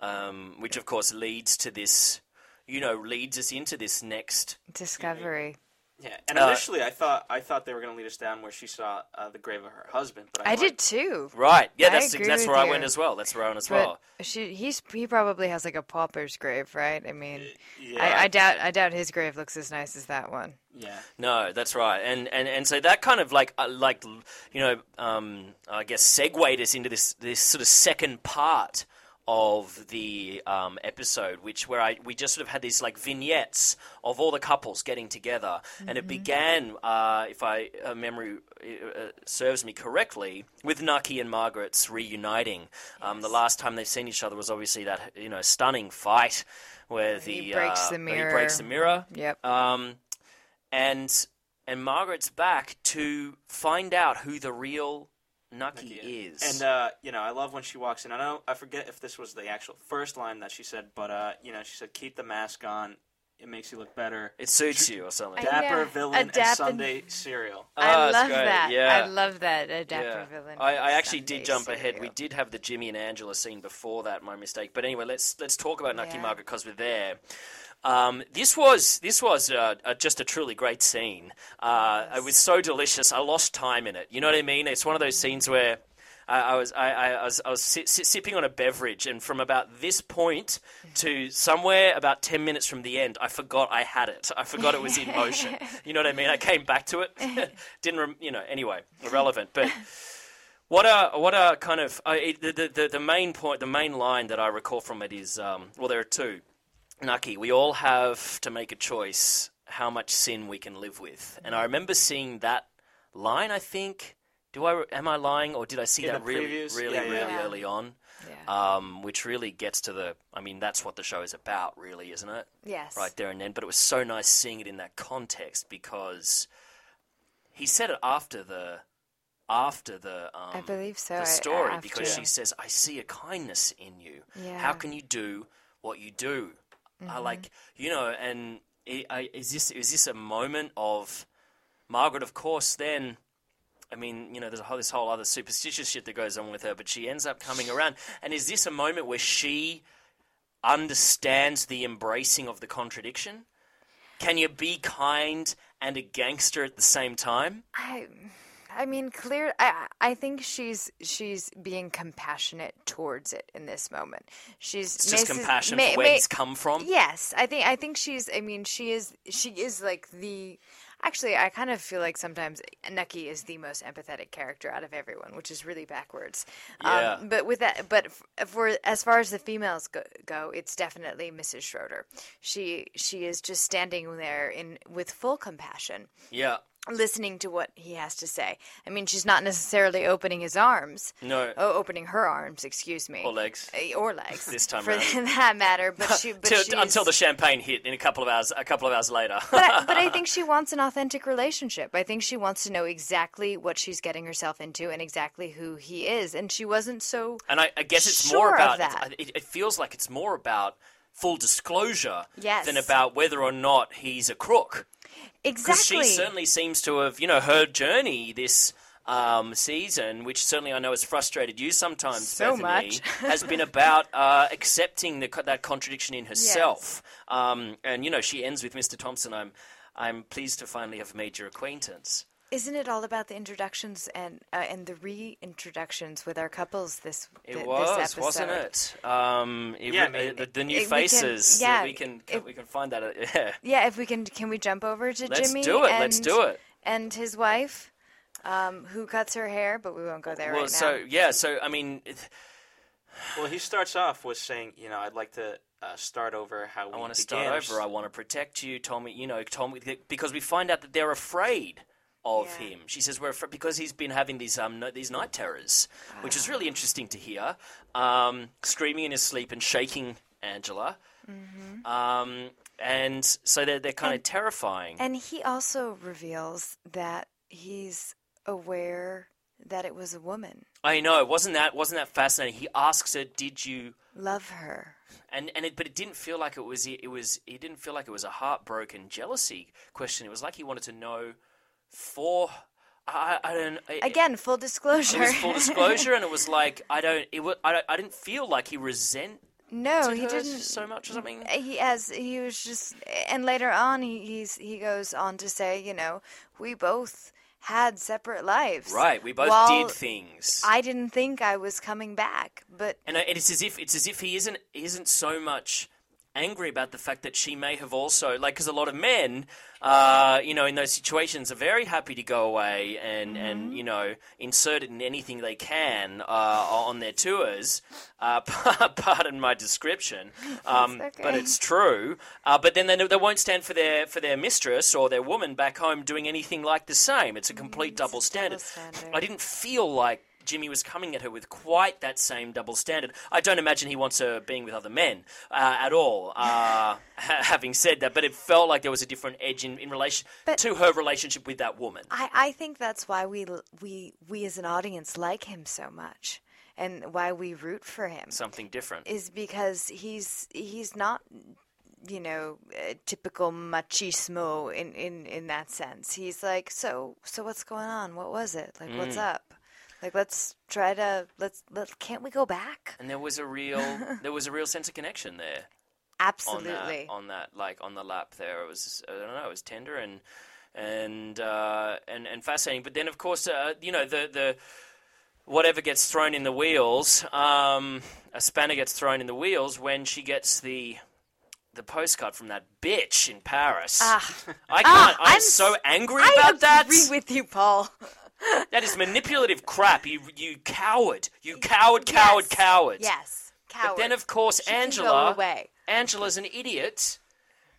[0.00, 2.20] um, which of course leads to this,
[2.66, 4.58] you know, leads us into this next.
[4.72, 5.56] Discovery.
[6.02, 8.40] Yeah, and Uh, initially I thought I thought they were going to lead us down
[8.42, 11.30] where she saw uh, the grave of her husband, but I, I thought- did too.
[11.34, 11.70] Right?
[11.76, 12.70] Yeah, I that's agree that's with where I you.
[12.70, 13.16] went as well.
[13.16, 13.98] That's where I went as But well.
[14.20, 17.02] she, he's he probably has like a pauper's grave, right?
[17.06, 17.42] I mean,
[17.80, 20.54] Yeah, I, I doubt I doubt his grave looks as nice as that one.
[20.74, 20.98] yeah.
[21.18, 24.02] No, that's right, and and and so that kind of like uh, like
[24.52, 28.86] you know um, I guess segued us into this this sort of second part
[29.32, 33.76] of the um, episode, which where I we just sort of had these like vignettes
[34.02, 39.10] of all the couples getting together, and it began, uh, if I uh, memory uh,
[39.26, 42.66] serves me correctly, with Nucky and Margaret's reuniting.
[43.00, 46.44] Um, the last time they've seen each other was obviously that you know stunning fight
[46.88, 49.06] where the He breaks uh, the where he breaks the mirror.
[49.14, 49.46] Yep.
[49.46, 49.94] Um,
[50.72, 51.26] and
[51.68, 55.08] and Margaret's back to find out who the real
[55.52, 56.42] Nucky is.
[56.42, 58.12] And uh, you know, I love when she walks in.
[58.12, 61.10] I know I forget if this was the actual first line that she said, but
[61.10, 62.96] uh, you know, she said, "Keep the mask on.
[63.38, 65.38] It makes you look better." it suits you or something.
[65.46, 67.66] I- Dapper Yeah, villain a and Sunday serial.
[67.76, 68.68] Oh, I that's love that.
[68.70, 69.02] Yeah.
[69.02, 69.70] I love that.
[69.70, 70.40] A dapper Yeah.
[70.40, 70.56] villain.
[70.60, 72.00] I, I with actually did Sunday jump ahead.
[72.00, 74.22] We did have the Jimmy and Angela scene before that.
[74.22, 74.72] My mistake.
[74.74, 76.22] But anyway, let's let's talk about Nucky Yeah.
[76.22, 77.14] Margaret because we're there.
[77.82, 81.32] Um, this was this was uh, uh, just a truly great scene.
[81.60, 83.10] Uh, It was so delicious.
[83.12, 84.06] I lost time in it.
[84.10, 84.66] You know what I mean?
[84.66, 85.78] It's one of those scenes where
[86.28, 89.22] I, I was I, I, was I was si- si- sipping on a beverage, and
[89.22, 90.60] from about this point
[90.96, 94.30] to somewhere about ten minutes from the end, I forgot I had it.
[94.36, 95.56] I forgot it was in motion.
[95.84, 96.28] You know what I mean?
[96.28, 97.10] I came back to it.
[97.82, 98.42] Didn't rem- you know?
[98.46, 99.50] Anyway, irrelevant.
[99.54, 99.72] But
[100.68, 103.94] what a what a kind of uh, the, the the the main point, the main
[103.94, 106.40] line that I recall from it is um, well, there are two.
[107.02, 111.38] Nucky, we all have to make a choice how much sin we can live with,
[111.44, 112.66] and I remember seeing that
[113.14, 113.50] line.
[113.50, 114.16] I think
[114.52, 116.76] Do I am I lying or did I see In that really previews?
[116.76, 117.10] really Yeah, yeah.
[117.10, 117.42] really Yeah.
[117.44, 117.94] early on?
[118.28, 118.74] Yeah.
[118.76, 120.16] Um, which really gets to the.
[120.34, 122.46] I mean, that's what the show is about, really, isn't it?
[122.64, 122.96] yes.
[122.96, 123.52] right there and then.
[123.52, 126.48] But it was so nice seeing it in that context because
[127.52, 128.80] he said it after the
[129.48, 131.18] after the um, I believe so.
[131.20, 134.22] the story after- because she says, "I see a kindness in you.
[134.58, 135.46] How can you do
[135.80, 136.52] what you do?
[137.02, 137.24] I Mm-hmm.
[137.24, 141.26] like you know." And I, is this is this a moment of
[141.88, 142.22] Margaret?
[142.22, 143.16] Of course, then.
[143.92, 146.52] I mean, you know, there's a whole, this whole other superstitious shit that goes on
[146.52, 147.96] with her, but she ends up coming around.
[148.22, 149.82] And is this a moment where she
[150.62, 153.46] understands the embracing of the contradiction?
[154.20, 157.64] Can you be kind and a gangster at the same time?
[157.74, 158.06] I,
[158.76, 159.52] I mean, clear.
[159.58, 164.26] I, I think she's she's being compassionate towards it in this moment.
[164.58, 166.82] She's It's just Mace's- compassion Ma- for where Ma- he's come from.
[166.86, 168.28] Yes, I think I think she's.
[168.34, 169.12] I mean, she is.
[169.28, 170.58] She is like the.
[171.02, 172.60] Actually, I kind of feel like sometimes
[172.92, 176.44] Nucky is the most empathetic character out of everyone, which is really backwards.
[176.84, 177.14] Yeah.
[177.14, 178.06] Um, but with that, but
[178.38, 181.62] f- for as far as the females go, go, it's definitely Mrs.
[181.62, 182.04] Schroeder.
[182.40, 186.58] She she is just standing there in with full compassion, Yeah.
[186.90, 188.58] Listening to what he has to say.
[188.86, 191.12] I mean, she's not necessarily opening his arms.
[191.22, 191.52] No.
[191.56, 193.22] Oh, opening her arms, excuse me.
[193.24, 193.70] Or legs.
[193.74, 194.46] Uh, Or legs.
[194.46, 195.02] This time for round.
[195.28, 195.92] that matter.
[195.96, 198.52] But she, but Till- until the champagne hit in a couple of hours.
[198.56, 199.38] A couple of hours later.
[199.50, 201.90] but, I, but I think she wants an authentic relationship.
[201.94, 205.76] I think she wants to know exactly what she's getting herself into and exactly who
[205.76, 206.34] he is.
[206.34, 207.38] And she wasn't so.
[207.48, 208.78] and I, I guess it's Sure more about.
[208.78, 209.14] that.
[209.18, 210.76] It, it feels like it's more about
[211.12, 212.64] full disclosure Yes.
[212.66, 214.86] than about whether or not he's a crook.
[215.42, 216.04] Because Exactly.
[216.04, 218.72] she certainly seems to have, you know, her journey this
[219.06, 223.00] um, season, which certainly I know has frustrated you sometimes, So Bethany, much.
[223.20, 227.02] has been about uh, accepting the, that contradiction in herself.
[227.28, 228.96] Um, and you know, she ends with Mr.
[228.96, 229.32] Thompson.
[229.32, 229.52] I'm,
[229.96, 232.26] I'm pleased to finally have made your acquaintance.
[232.50, 237.28] Isn't it all about the introductions and uh, and the reintroductions with our couples this
[237.44, 238.20] It was, this episode?
[238.24, 238.94] wasn't it?
[239.04, 241.60] Um, it Yeah, re- I mean, the, the new it- we can- faces.
[241.60, 243.02] yeah, we can if- we can find that.
[243.04, 245.30] uh, Yeah, Yeah, if we can, can we jump over to Jimmy.
[245.36, 245.62] let's Jimmy?
[245.62, 245.90] do it.
[245.92, 246.60] And, Let's do it.
[246.82, 247.92] And his wife,
[248.44, 250.78] um, who cuts her hair, but we won't go there Well, right now.
[250.78, 252.28] so yeah, so I mean, it,
[253.36, 256.88] Well, he starts off with saying, you know, I'd like to uh, start over how
[256.88, 257.44] we I want to began.
[257.44, 257.80] start over.
[257.80, 259.12] I want to protect you, Tommy.
[259.12, 261.82] You know, Tommy, because we find out that they're afraid
[262.24, 262.66] of Yeah.
[262.68, 262.80] him.
[262.86, 265.88] She says we're afraid because he's been having these um no, these night terrors,
[266.22, 267.56] which is really interesting to hear.
[267.94, 270.96] Um, screaming in his sleep and shaking Angela.
[271.84, 274.96] Um, and so they're they're kind of terrifying.
[274.98, 278.14] And he also reveals that he's
[278.46, 279.28] aware
[279.66, 280.64] that it was a woman.
[280.82, 282.58] I know, wasn't that wasn't that fascinating?
[282.60, 284.96] He asks her, "Did you?" Love her.
[285.32, 287.94] And and it, but it didn't feel like it was it was it didn't feel
[287.94, 290.26] like it was a heartbroken jealousy question.
[290.26, 291.34] It was like he wanted to know
[291.90, 292.50] for
[293.06, 295.18] I I don't it, Again, full disclosure.
[295.18, 297.96] It was full disclosure, and it was like I don't it was, I don't, I
[297.96, 299.40] didn't feel like he resent
[299.72, 300.44] no, he didn't.
[300.46, 301.44] so much or something.
[301.48, 302.10] He has.
[302.10, 302.96] He was just.
[303.28, 306.22] And later on, he he's, he goes on to say, you know,
[306.58, 308.92] we both had separate lives.
[308.92, 310.62] Right, we both While did things.
[310.66, 314.06] I didn't think I was coming back, but and uh, it's as if it's as
[314.06, 315.88] if he isn't isn't so much
[316.46, 319.46] angry about the fact that she may have also like because a lot of men
[319.82, 323.36] uh, you know in those situations are very happy to go away and Mm-hmm.
[323.48, 327.82] and you know insert it in anything they can uh, on their tours.
[328.20, 328.40] Uh,
[328.96, 330.30] pardon my description
[330.66, 332.16] um, That's but it's true.
[332.44, 335.54] Uh, but then they, they won't stand for their for their mistress or their woman
[335.54, 337.36] back home doing anything like the same.
[337.36, 338.58] It's a complete Mm, it's a double standard.
[338.60, 339.16] double standard.
[339.16, 343.12] I didn't feel like Jimmy was coming at her with quite that same double standard.
[343.30, 346.30] I don't imagine he wants her being with other men uh, at all.
[346.34, 349.78] Uh, ha- having said that, but it felt like there was a different edge in,
[349.78, 352.04] in relation But- to her relationship with that woman.
[352.10, 353.46] I, I think that's why we
[353.80, 356.42] we we as an audience like him so much,
[356.76, 359.06] and why we root for him Something different.
[359.06, 361.20] is because he's he's not
[362.08, 366.14] you know a typical machismo in, in in that sense.
[366.14, 368.14] He's like, so so what's going on?
[368.14, 368.76] What was it?
[368.80, 369.34] Like, what's Mm.
[369.34, 369.49] up?
[370.02, 372.96] Like, let's try to let's let can't we go back?
[372.98, 373.78] and there was a real,
[374.22, 375.64] there was a real sense of connection there.
[376.18, 376.70] Absolutely.
[376.70, 378.62] on that, on that, like on the lap there.
[378.62, 380.20] It was, I don't know, it was tender and
[380.74, 382.82] and uh, and and fascinating.
[382.82, 384.56] But then, of course, uh, you know, the the
[385.44, 390.04] whatever gets thrown in the wheels, um, a spanner gets thrown in the wheels when
[390.04, 390.96] she gets the
[391.74, 394.00] the postcard from that bitch in Paris.
[394.02, 394.34] Ah.
[394.68, 394.86] I can't.
[394.86, 396.82] Ah, I'm, I'm so angry I about that.
[396.84, 397.88] I agree with you, Paul.
[398.70, 400.06] That is manipulative crap.
[400.06, 401.28] You you coward.
[401.42, 402.06] You coward.
[402.06, 402.44] Coward.
[402.48, 402.56] Yes.
[402.56, 402.98] Coward.
[403.00, 403.88] Yes, coward.
[403.88, 405.36] But then, of course, She Angela.
[405.88, 407.18] Angela's an idiot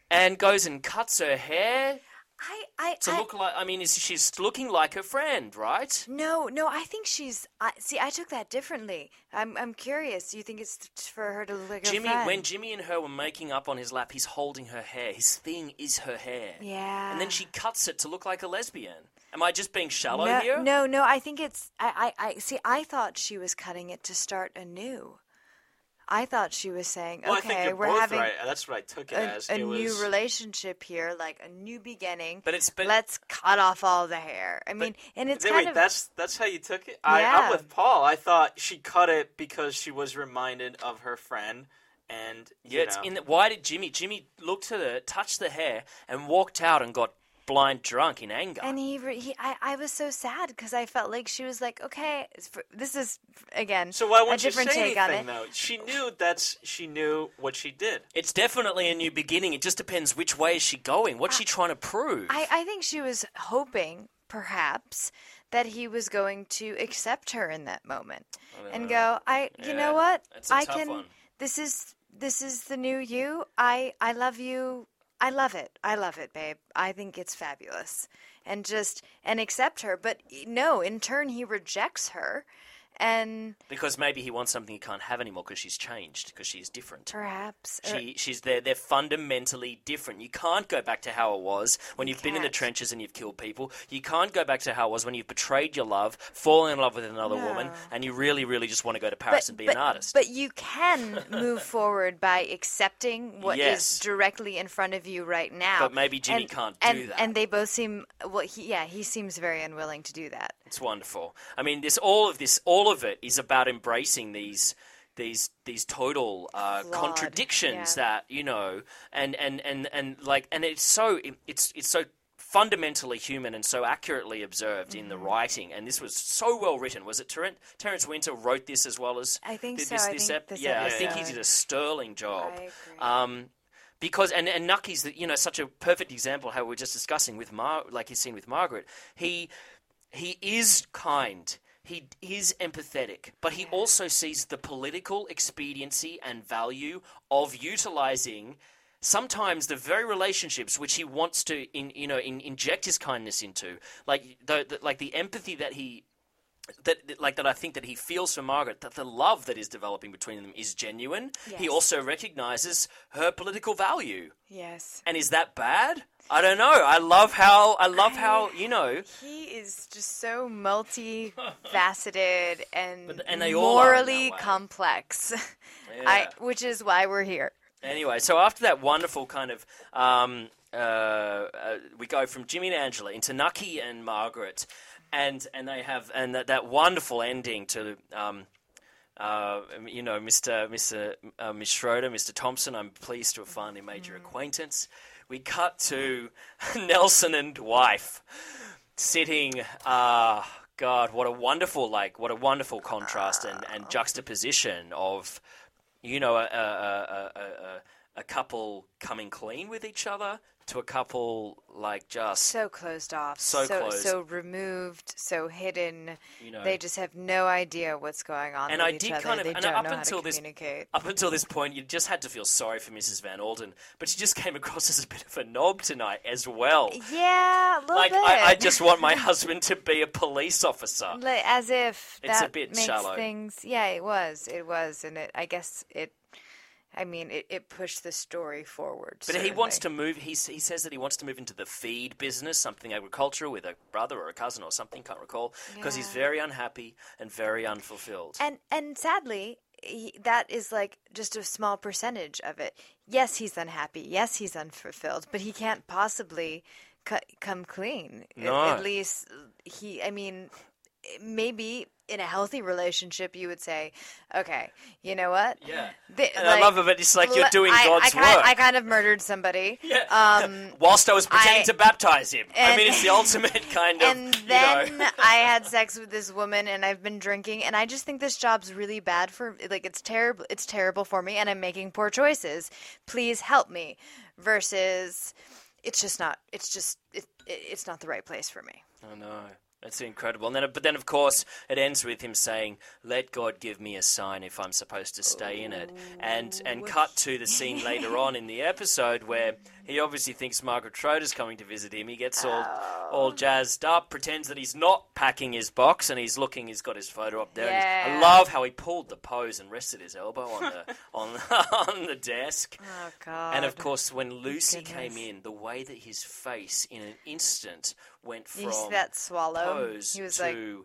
[0.09, 1.99] and goes and cuts her hair.
[2.41, 3.53] I, I to I look like.
[3.55, 6.05] I mean, is she's looking like her friend, right?
[6.09, 6.67] no, no.
[6.67, 7.47] I think she's.
[7.59, 9.11] I, see, I took that differently.
[9.31, 10.33] I'm, I'm curious.
[10.33, 13.51] You think it's for her to look like Jimmy, when Jimmy and her were making
[13.51, 15.13] up on his lap, he's holding her hair.
[15.13, 16.55] His thing is her hair.
[16.59, 17.11] Yeah.
[17.11, 19.09] And then she cuts it to look like a lesbian.
[19.33, 20.61] Am I just being shallow no, here?
[20.61, 21.03] no, no.
[21.03, 21.71] I think it's.
[21.79, 22.59] I, I, I see.
[22.65, 25.17] I thought she was cutting it to start anew.
[26.13, 28.33] I thought she was saying, Well, I think okay, we're having right.
[28.43, 29.49] That's what I took it a, as.
[29.49, 32.41] a it new was, relationship here, like a new beginning.
[32.43, 34.61] But it's- but- let's cut off all the hair.
[34.67, 36.99] I mean, and it's Wait, kind wait, of that's that's how you took it.
[37.01, 37.39] I, Yeah.
[37.43, 38.03] I'm with Paul.
[38.03, 41.67] I thought she cut it because she was reminded of her friend,
[42.09, 43.89] and you Yeah, it's in the, why did Jimmy?
[43.89, 47.13] Jimmy looked at her, touched the hair, and walked out and got
[47.53, 48.61] blind drunk in anger.
[48.63, 51.59] And he, re- he I, I was so sad because I felt like she was
[51.61, 53.19] like, okay, for, this is
[53.55, 55.33] again so why a wouldn't you different say take anything on it.
[55.33, 55.45] though?
[55.51, 58.01] She knew that's she knew what she did.
[58.15, 59.53] it's definitely a new beginning.
[59.53, 61.17] It just depends which way is she going.
[61.17, 62.27] What's she trying to prove?
[62.29, 65.11] I, I think she was hoping, perhaps,
[65.51, 68.25] that he was going to accept her in that moment
[68.73, 70.87] and go, uh, I, you Yeah, know what, that's a I tough can.
[70.89, 71.05] one.
[71.39, 73.43] This is this is the new you.
[73.57, 74.87] I I love you.
[75.23, 75.77] I love it.
[75.83, 76.57] I love it, babe.
[76.75, 78.07] I think it's fabulous.
[78.43, 82.43] And just and accept her, but eh, no, in turn he rejects her
[83.01, 86.69] and because maybe he wants something he can't have anymore because she's changed, because she's
[86.69, 87.11] different.
[87.11, 88.61] perhaps uh, She, she's there.
[88.61, 90.21] They're fundamentally different.
[90.21, 92.53] You can't go back to how it was when you've been in the can't.
[92.53, 93.71] trenches and you've killed people.
[93.89, 96.79] You can't go back to how it was when you've betrayed your love, fallen in
[96.79, 97.73] love with another woman, No.
[97.91, 100.13] and you really, really just want to go to Paris and be an artist.
[100.13, 103.99] But you can move forward by accepting what is Yes.
[103.99, 105.77] directly in front of you right now.
[105.79, 107.19] But maybe Jimmy And- can't do and, that.
[107.19, 108.45] And they both seem well.
[108.45, 110.53] He, yeah, he seems very unwilling to do that.
[110.65, 111.35] It's wonderful.
[111.57, 114.75] I mean, this all of this, all of it is about embracing these
[115.15, 118.03] these these total uh, contradictions yeah.
[118.03, 122.03] that you know, and and and and like, and it's so it's it's so
[122.37, 125.23] fundamentally human and so accurately observed in the Mm-hmm.
[125.23, 125.73] writing.
[125.73, 127.05] And this was so well written.
[127.05, 129.95] Was it Terence, Terrence Winter wrote this as well as I think did so.
[129.95, 132.53] This, I this think ep- this yeah, I think he did a sterling job.
[132.99, 133.45] Um,
[133.99, 136.93] because and and Nucky's the, you know such a perfect example how we we're just
[136.93, 138.85] discussing with Mar like he's seen with Margaret.
[139.15, 139.49] He
[140.09, 141.57] he is kind.
[141.83, 148.57] He is empathetic, but he also sees the political expediency and value of utilizing
[149.01, 153.41] sometimes the very relationships which he wants to in, you know in, inject his kindness
[153.41, 153.77] into.
[154.05, 156.03] Like the, the like the empathy that he
[156.83, 159.57] that that- like that I think that he feels for Margaret that the love that
[159.57, 161.31] is developing between them is genuine.
[161.57, 164.31] He also recognizes her political value.
[164.47, 165.01] Yes.
[165.05, 166.03] And is that bad?
[166.29, 166.71] I don't know.
[166.85, 173.21] I love how I love how, you know, He is just so multifaceted and, But-
[173.27, 175.33] and they all are morally complex.
[175.93, 176.03] Yeah.
[176.09, 177.51] I, which is why we're here.
[177.83, 181.47] Anyway, so after that wonderful kind of, um, uh, uh,
[181.97, 184.65] we go from Jimmy and Angela into Nucky and Margaret,
[185.11, 187.97] and and they have and that, that wonderful ending to.
[188.13, 188.45] Um,
[189.17, 190.67] uh, you know, Mr.
[190.67, 191.13] Mr.
[191.37, 192.33] Uh, Miss Schroeder, Mr.
[192.33, 192.75] Thompson.
[192.75, 194.87] I'm pleased to have finally made your acquaintance.
[195.27, 196.29] We cut to
[196.75, 198.23] Nelson and wife
[198.95, 199.61] sitting.
[199.85, 200.43] Uh,
[200.77, 205.39] God, what a wonderful like, what a wonderful contrast and, and juxtaposition of
[206.01, 207.81] you know, a, a, a, a,
[208.15, 213.39] a, couple coming clean with each other to a couple like just So closed off.
[213.39, 213.97] So so, closed.
[214.03, 216.11] so removed, so hidden.
[216.39, 216.63] You know.
[216.63, 219.21] they just have no idea what's going on And with I each did other.
[219.21, 220.87] kind of- they and don't up until this- communicate.
[220.93, 223.21] up until this point, you just had to feel sorry for Mrs.
[223.23, 226.47] Van Alden, but she just came across as a bit of a knob tonight as
[226.47, 226.91] well.
[227.11, 228.21] Yeah, a little Like bit.
[228.23, 231.11] I, I just want my husband to be a police officer.
[231.25, 233.15] As if It's a that bit makes shallow.
[233.15, 233.65] things.
[233.65, 234.47] Yeah, it was.
[234.47, 235.31] It was, and it.
[235.33, 236.13] I guess it.
[236.95, 239.23] I mean, it, it pushed the story forward.
[239.25, 240.17] But he wants to move.
[240.17, 243.65] He, he says that he wants to move into the feed business, something agricultural, with
[243.65, 245.01] a brother or a cousin or something.
[245.03, 248.37] Can't recall because he's very unhappy and very unfulfilled.
[248.41, 252.75] And and sadly, he, that is like just a small percentage of it.
[253.07, 254.01] Yes, he's unhappy.
[254.01, 255.27] Yes, he's unfulfilled.
[255.31, 256.63] But he can't possibly
[257.05, 258.25] cu- come clean.
[258.31, 258.65] At- No.
[258.65, 259.27] At, least
[259.63, 260.03] he.
[260.03, 260.49] I mean,
[261.21, 263.91] maybe in a healthy relationship, you would say,
[264.35, 264.69] "Okay,
[265.01, 265.57] you know what?
[265.65, 265.89] Yeah.
[266.17, 268.45] Th- And I love it, it's like you're doing I, God's I kind, work.
[268.45, 269.79] I kind of murdered somebody.
[269.83, 270.03] Yeah.
[270.09, 272.47] Um, Whilst I was pretending I- to baptize him.
[272.57, 274.07] I mean, it's the ultimate kind of.
[274.17, 275.09] and you then know.
[275.17, 278.37] I had sex with this woman, and I've been drinking, and I just think this
[278.37, 280.45] job's really bad for like it's terrible.
[280.49, 282.69] It's terrible for me, and I'm making poor choices.
[283.07, 283.97] Please help me.
[284.37, 285.33] Versus,
[285.83, 286.39] it's just not.
[286.51, 288.83] It's just it, it, it's not the right place for me.
[289.11, 289.39] I know.
[289.83, 290.47] It's incredible.
[290.47, 293.95] And then, but then, of course, it ends with him saying, "Let God give me
[293.95, 297.47] a sign if I'm supposed to stay in it." And and oh, cut to the
[297.47, 299.55] scene later on in the episode where
[299.91, 302.07] he obviously thinks Margaret Schroeder's coming to visit him.
[302.07, 302.65] He gets all
[303.11, 306.67] all jazzed up, pretends that he's not packing his box, and he's looking.
[306.67, 307.69] He's got his photo up there.
[307.69, 308.17] Yeah.
[308.17, 311.29] I love how he pulled the pose and rested his elbow on the on
[311.99, 312.77] on the desk.
[312.81, 313.55] Oh God.
[313.57, 317.93] And of course, when Lucy came in, the way that his face in an instant
[318.23, 319.63] went from you see that swallow?
[319.63, 320.81] pose he was to like, Mm-hmm.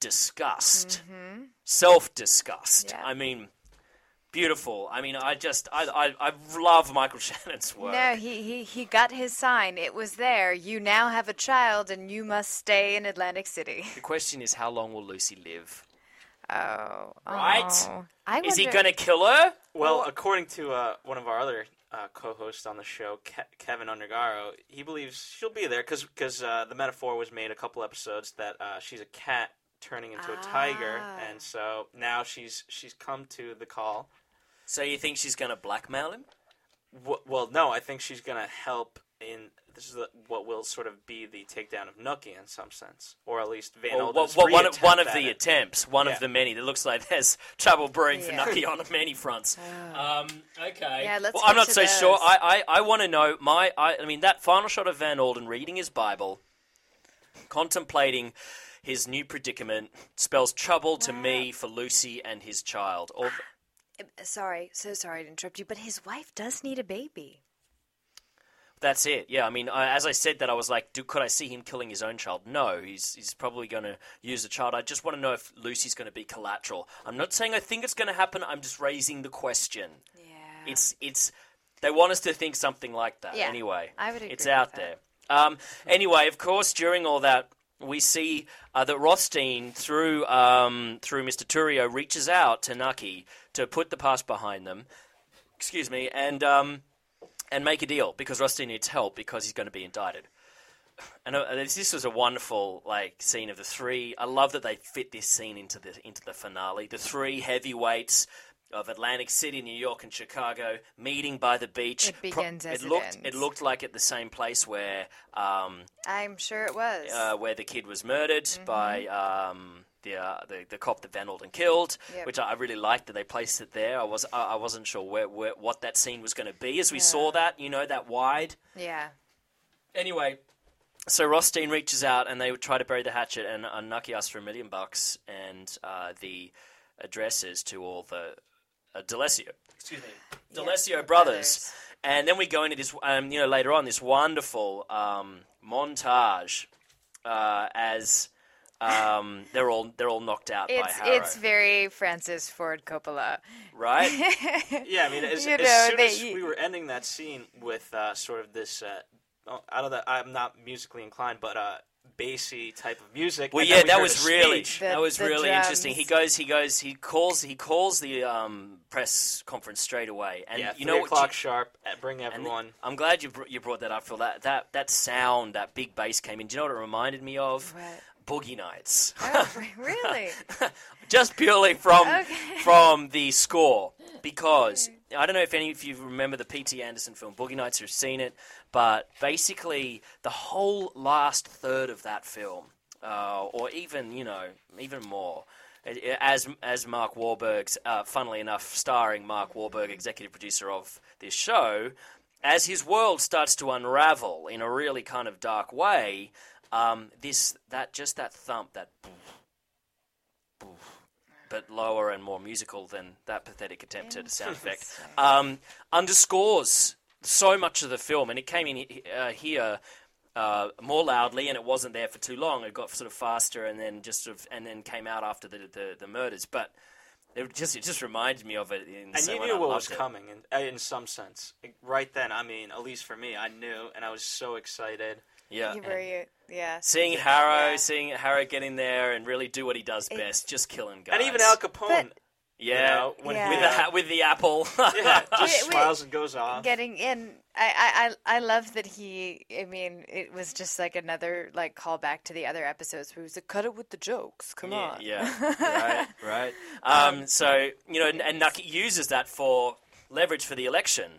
[0.00, 1.02] disgust,
[1.64, 2.90] self disgust.
[2.90, 3.02] Yeah.
[3.04, 3.48] I mean,
[4.32, 4.88] beautiful.
[4.92, 7.92] I mean, I just I, I I love Michael Shannon's work.
[7.92, 9.78] no, he, he he got his sign.
[9.78, 10.52] It was there.
[10.52, 13.84] You now have a child, and you must stay in Atlantic City.
[13.94, 15.84] The question is, how long will Lucy live?
[16.52, 17.88] Oh, Right?
[17.90, 18.06] oh.
[18.26, 19.52] I Is he going to kill her?
[19.74, 23.86] Well, according to uh, one of our other uh, co-hosts on the show, Ke- Kevin
[23.88, 28.32] Undergaro, he believes she'll be there because uh, the metaphor was made a couple episodes
[28.32, 29.50] that uh, she's a cat
[29.80, 31.18] turning into a tiger, Ah.
[31.30, 34.10] and so now she's she's come to the call.
[34.70, 36.24] So you think she's going to blackmail him?
[36.94, 40.86] W- well, no, I think she's gonna help in this is the, what will sort
[40.86, 44.36] of be the takedown of Nucky in some sense, or at least Van Or Olden's
[44.36, 45.36] what, what, one, of- one of the it.
[45.36, 46.12] attempts, one Yeah.
[46.14, 46.52] of the many.
[46.52, 48.36] It looks like there's trouble brewing for Yeah.
[48.44, 49.56] Nucky on many fronts.
[49.94, 50.28] um,
[50.60, 51.00] okay.
[51.04, 52.16] Yeah, let's well, I'm not to so sure.
[52.20, 53.72] I, I, I want to know my.
[53.76, 56.40] I, I mean, that final shot of Van Alden reading his Bible,
[57.48, 58.32] contemplating
[58.82, 63.12] his new predicament, spells trouble to me for Lucy and his child.
[63.14, 63.30] Or
[64.22, 67.42] Sorry, so sorry to interrupt you, but his wife does need a baby.
[68.80, 69.26] That's it.
[69.28, 71.48] Yeah, I mean, I, as I said that, I was like, do, could I see
[71.48, 72.42] him killing his own child?
[72.46, 74.74] No, he's he's probably going to use the child.
[74.74, 76.88] I just want to know if Lucy's going to be collateral.
[77.04, 78.42] I'm not saying I think it's going to happen.
[78.42, 79.90] I'm just raising the question.
[80.16, 80.72] Yeah.
[80.72, 81.30] It's it's
[81.82, 83.36] they want us to think something like that.
[83.36, 84.96] Yeah, anyway, I would agree It's out there.
[85.28, 87.50] Um, anyway, of course, during all that,
[87.80, 91.44] we see uh, that Rothstein, through um, through Mr.
[91.44, 94.86] Torrio, reaches out to Nucky to put the past behind them.
[95.56, 96.82] Excuse me, and um,
[97.50, 100.28] and make a deal because Rothstein needs help because he's going to be indicted.
[101.24, 104.14] And uh, this this was a wonderful like scene of the three.
[104.18, 106.86] I love that they fit this scene into the into the finale.
[106.86, 108.26] The three heavyweights
[108.72, 112.08] of Atlantic City, New York, and Chicago meeting by the beach.
[112.08, 113.04] It begins as it it looked.
[113.04, 113.18] ends.
[113.24, 117.10] It looked like at the same place where um, I'm sure it was.
[117.12, 121.28] uh, where the kid was murdered by um, the, uh, the the cop that Van
[121.28, 122.26] Alden killed, Yep.
[122.26, 123.98] which I I really liked that they placed it there.
[124.00, 126.80] I was I I wasn't sure where, where what that scene was going to be
[126.80, 128.56] as we saw that you know that wide.
[128.76, 129.08] yeah.
[129.94, 130.38] Anyway,
[131.08, 134.28] so Rothstein reaches out and they try to bury the hatchet, and uh, Nucky asks
[134.30, 136.52] for a million bucks and uh, the
[137.00, 138.34] addresses to all the
[138.94, 140.08] uh, D'Alessio, excuse me,
[140.54, 141.06] D'Alessio brothers.
[141.06, 141.72] brothers.
[142.02, 146.66] And then we go into this, um, you know, later on this wonderful um, montage
[147.26, 148.30] uh, as
[148.80, 153.38] um, they're all they're all knocked out by It's Harrow, it's very Francis Ford Coppola.
[153.74, 154.10] right?
[154.86, 157.44] Yeah, I mean, as, You as know, soon they- as we were ending that scene
[157.60, 159.00] with uh, sort of this, uh,
[159.70, 161.74] out of the, I'm not musically inclined, but uh,
[162.20, 163.52] bassy type of music.
[163.52, 164.62] Well, and yeah, we that was really.
[164.62, 165.94] The- that was the really interesting.
[165.94, 170.58] He goes, he goes, he calls, he calls the um, press conference straight away, and
[170.60, 171.06] yeah, you know what?
[171.06, 171.76] o'clock sharp.
[171.86, 172.68] uh, Bring and everyone.
[172.82, 174.18] I'm glad you br- you brought that up, Phil.
[174.18, 176.46] That that that sound, that big bass came in.
[176.46, 177.72] Do you know what it reminded me of?
[177.74, 177.84] What?
[178.30, 179.14] Boogie Nights.
[179.20, 180.28] Oh, really?
[181.08, 182.24] Just purely from Okay.
[182.62, 186.80] from the score, because I don't know if any of you remember the P.T.
[186.82, 188.34] Anderson film Boogie Nights or have seen it,
[188.70, 192.66] but basically the whole last third of that film,
[193.02, 194.46] uh, or even you know
[194.78, 195.44] even more.
[196.20, 201.90] As as Mark Wahlberg's, uh, funnily enough, starring Mark Wahlberg, executive producer of this show,
[202.44, 206.32] as his world starts to unravel in a really kind of dark way,
[206.72, 208.90] um, this that just that thump, that
[211.48, 214.86] but lower and more musical than that pathetic attempt at a sound effect,
[215.18, 215.58] um,
[215.92, 218.30] underscores so much of the film.
[218.30, 218.86] And it came in
[219.18, 219.80] uh, here
[220.36, 222.64] uh, more loudly, and it wasn't there for too long.
[222.64, 225.48] It got sort of faster, and then just sort of, and then came out after
[225.48, 226.46] the the, the murders.
[226.46, 226.70] But
[227.34, 228.86] it just it just reminded me of it.
[228.88, 229.96] In And you knew what was it.
[229.96, 231.54] coming, in, uh, in some sense.
[231.82, 235.20] Right then, I mean, at least for me, I knew, and I was so excited.
[235.50, 235.74] Yeah.
[235.74, 236.78] You were, you, yeah.
[236.80, 237.76] Seeing Harrow, Yeah.
[237.76, 241.14] seeing Harrow get in there and really do what he does best, just killing guys.
[241.18, 242.18] And even Al Capone, But-
[242.58, 243.48] you yeah, know, when Yeah.
[243.48, 244.68] with the ha- with the apple.
[244.78, 245.50] yeah, just Wait, wait.
[245.72, 246.62] smiles and goes off.
[246.62, 247.72] Getting in, I,
[248.26, 249.46] I, I I love that he.
[249.58, 253.24] I mean, it was just like another like callback to the other episodes where he
[253.24, 256.54] was like, "Cut it with the jokes, come yeah, on." yeah, right, right.
[256.82, 259.76] Um, so you know, and, and Nucky uses that for
[260.10, 261.10] leverage for the election,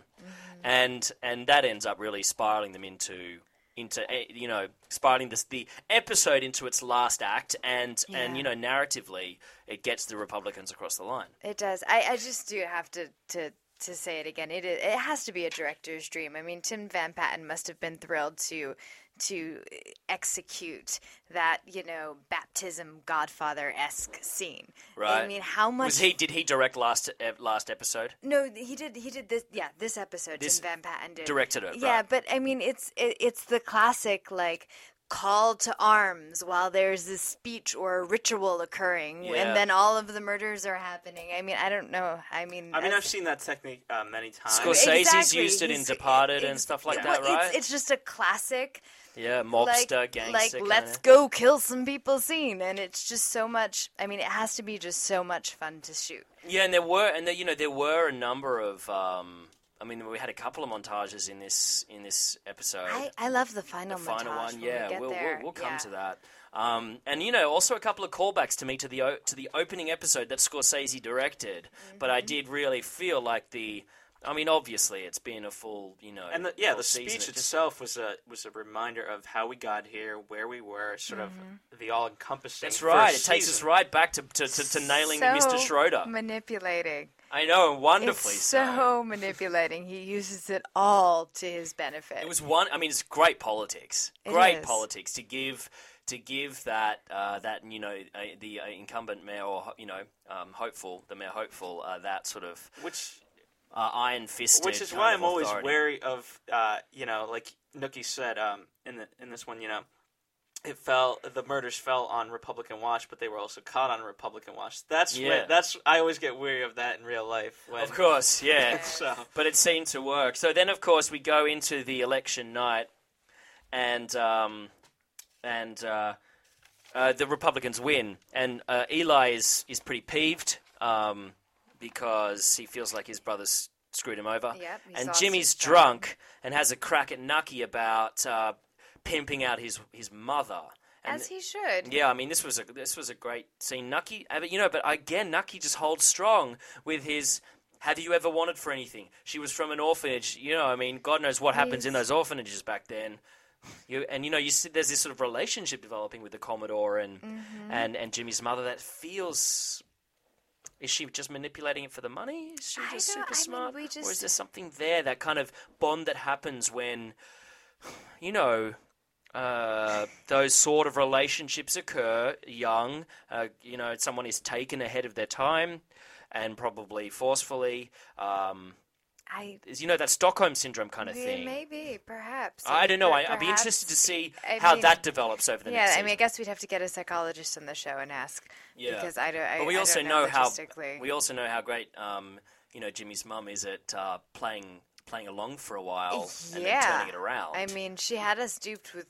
[0.64, 3.40] and and that ends up really spiraling them into
[3.78, 8.44] into eh, you know spiraling this the episode into its last act, and and you
[8.44, 11.28] know narratively it gets the Republicans across the line.
[11.44, 11.84] It does.
[11.88, 13.52] I, I just do have to to
[13.82, 14.52] to say it again.
[14.52, 16.36] It it has to be a director's dream.
[16.36, 18.76] I mean, Tim Van Patten must have been thrilled to
[19.20, 19.78] to eh,
[20.10, 21.00] execute
[21.32, 24.68] that you know baptism Godfather esque scene.
[24.96, 25.24] Right.
[25.24, 26.14] I mean, how much Was he?
[26.14, 28.14] Did he direct last e- last episode?
[28.24, 28.96] No, he did.
[28.96, 29.44] He did this.
[29.52, 30.40] Yeah, this episode.
[30.40, 31.26] This- Van Patten did.
[31.26, 32.10] directed it, Yeah, right.
[32.10, 34.68] but I mean, it's it, it's the classic like
[35.12, 39.34] call to arms while there's this speech or a ritual occurring, Yeah.
[39.42, 41.28] and then all of the murders are happening.
[41.38, 42.20] I mean, I don't know.
[42.32, 44.58] I mean, I mean, I've seen that technique uh, many times.
[44.60, 45.42] Scorsese- Scorsese's Exactly.
[45.44, 47.48] used it in He's- Departed and stuff like well, that, right?
[47.48, 48.82] It's, it's just a classic
[49.18, 50.32] Yeah, like, mobster, gangster.
[50.32, 50.70] like kinda.
[50.70, 53.90] let's go kill some people scene, and it's just so much.
[54.00, 56.26] I mean, it has to be just so much fun to shoot.
[56.48, 58.90] Yeah, and there were, and there, you know, there were a number of.
[58.90, 59.48] Um,
[59.82, 62.88] I mean, we had a couple of montages in this in this episode.
[62.92, 65.34] I, I love the final the final montage one, when yeah, we get we'll, there.
[65.38, 65.78] we'll we'll come yeah.
[65.80, 66.20] to that.
[66.54, 69.36] Um, and you know, also a couple of callbacks to me to the o- to
[69.36, 71.70] the opening episode that Scorsese directed.
[71.98, 72.16] But Mm-hmm.
[72.18, 73.84] I did really feel like the.
[74.24, 77.10] I mean, obviously, it's been a full, you know, And the, yeah, the season.
[77.10, 80.48] speech It just- itself was a was a reminder of how we got here, where
[80.48, 81.32] we were, sort of
[81.80, 82.68] the all encompassing.
[82.68, 83.10] That's right.
[83.10, 85.58] It first takes us right back to to, to, to nailing so Mr.
[85.58, 86.04] Schroeder.
[86.06, 87.10] Manipulating.
[87.34, 89.86] I know, wonderfully It's so manipulating.
[89.86, 92.18] He uses it all to his benefit.
[92.22, 92.68] It was one.
[92.72, 94.12] I mean, it's great politics.
[94.26, 94.66] It Great is.
[94.66, 95.70] politics to give
[96.08, 100.02] to give that uh, that you know uh, the uh, incumbent mayor or you know
[100.30, 103.22] um, hopeful the mayor hopeful uh, that sort of which
[103.74, 104.66] uh, iron fisted.
[104.66, 108.98] which is why I'm always wary of uh, you know, like Nucky said um, in
[108.98, 109.82] the in this one, you know,
[110.64, 114.56] it fell the murders fell on Republican watch, but they were also caught on Republican
[114.56, 114.86] watch.
[114.88, 115.30] That's Yeah.
[115.30, 117.64] when, that's I always get weary of that in real life.
[117.68, 118.82] When, Of course, yeah.
[118.84, 120.36] So but it seemed to work.
[120.36, 122.88] So then, of course, we go into the election night,
[123.72, 124.70] and um,
[125.44, 126.14] and uh,
[126.94, 131.32] uh, the Republicans win, and uh, Eli is is pretty peeved um,
[131.80, 136.72] because he feels like his brother's screwed him over, Yep, and Jimmy's drunk and has
[136.72, 138.54] a crack at Nucky about uh,
[139.04, 140.62] pimping out his his mother.
[141.04, 141.92] And As he should.
[141.92, 143.90] yeah, I mean this was a this was a great scene.
[143.90, 147.42] Nucky, uh, you know, but again, Nucky just holds strong with his.
[147.80, 149.08] Have you ever wanted for anything?
[149.24, 150.38] She was from an orphanage.
[150.40, 153.18] You know, I mean, God knows what happens in those orphanages back then.
[153.88, 157.00] You and you know, you see, there's this sort of relationship developing with the Commodore
[157.00, 157.72] and Mm-hmm.
[157.72, 159.82] and and Jimmy's mother that feels.
[160.80, 162.54] Is she just manipulating it for the money?
[162.60, 165.52] Is she just super I mean, smart, or is there something there that kind of
[165.80, 167.14] bond that happens when,
[168.20, 168.74] you know,
[169.34, 173.06] uh, those sort of relationships occur young.
[173.30, 175.82] Uh, you know, someone is taken ahead of their time
[176.32, 177.92] and probably forcefully.
[178.18, 178.74] Um,
[179.34, 181.46] I you know, that Stockholm syndrome kind of yeah, thing.
[181.46, 182.66] maybe, perhaps.
[182.68, 183.12] I don't know.
[183.12, 185.98] I, I'd be interested to see I how mean- that develops over the Yeah, next
[185.98, 188.46] I mean, I guess we'd have to get a psychologist on the show and ask.
[188.76, 188.96] Yeah.
[188.96, 189.42] Because I don't.
[189.42, 190.52] I, but we also don't know, how
[191.00, 192.40] we also know how great um,
[192.74, 194.66] you know Jimmy's mum is at uh, playing
[195.06, 197.56] playing along for a while and then turning it around.
[197.56, 199.08] I mean, she had us duped with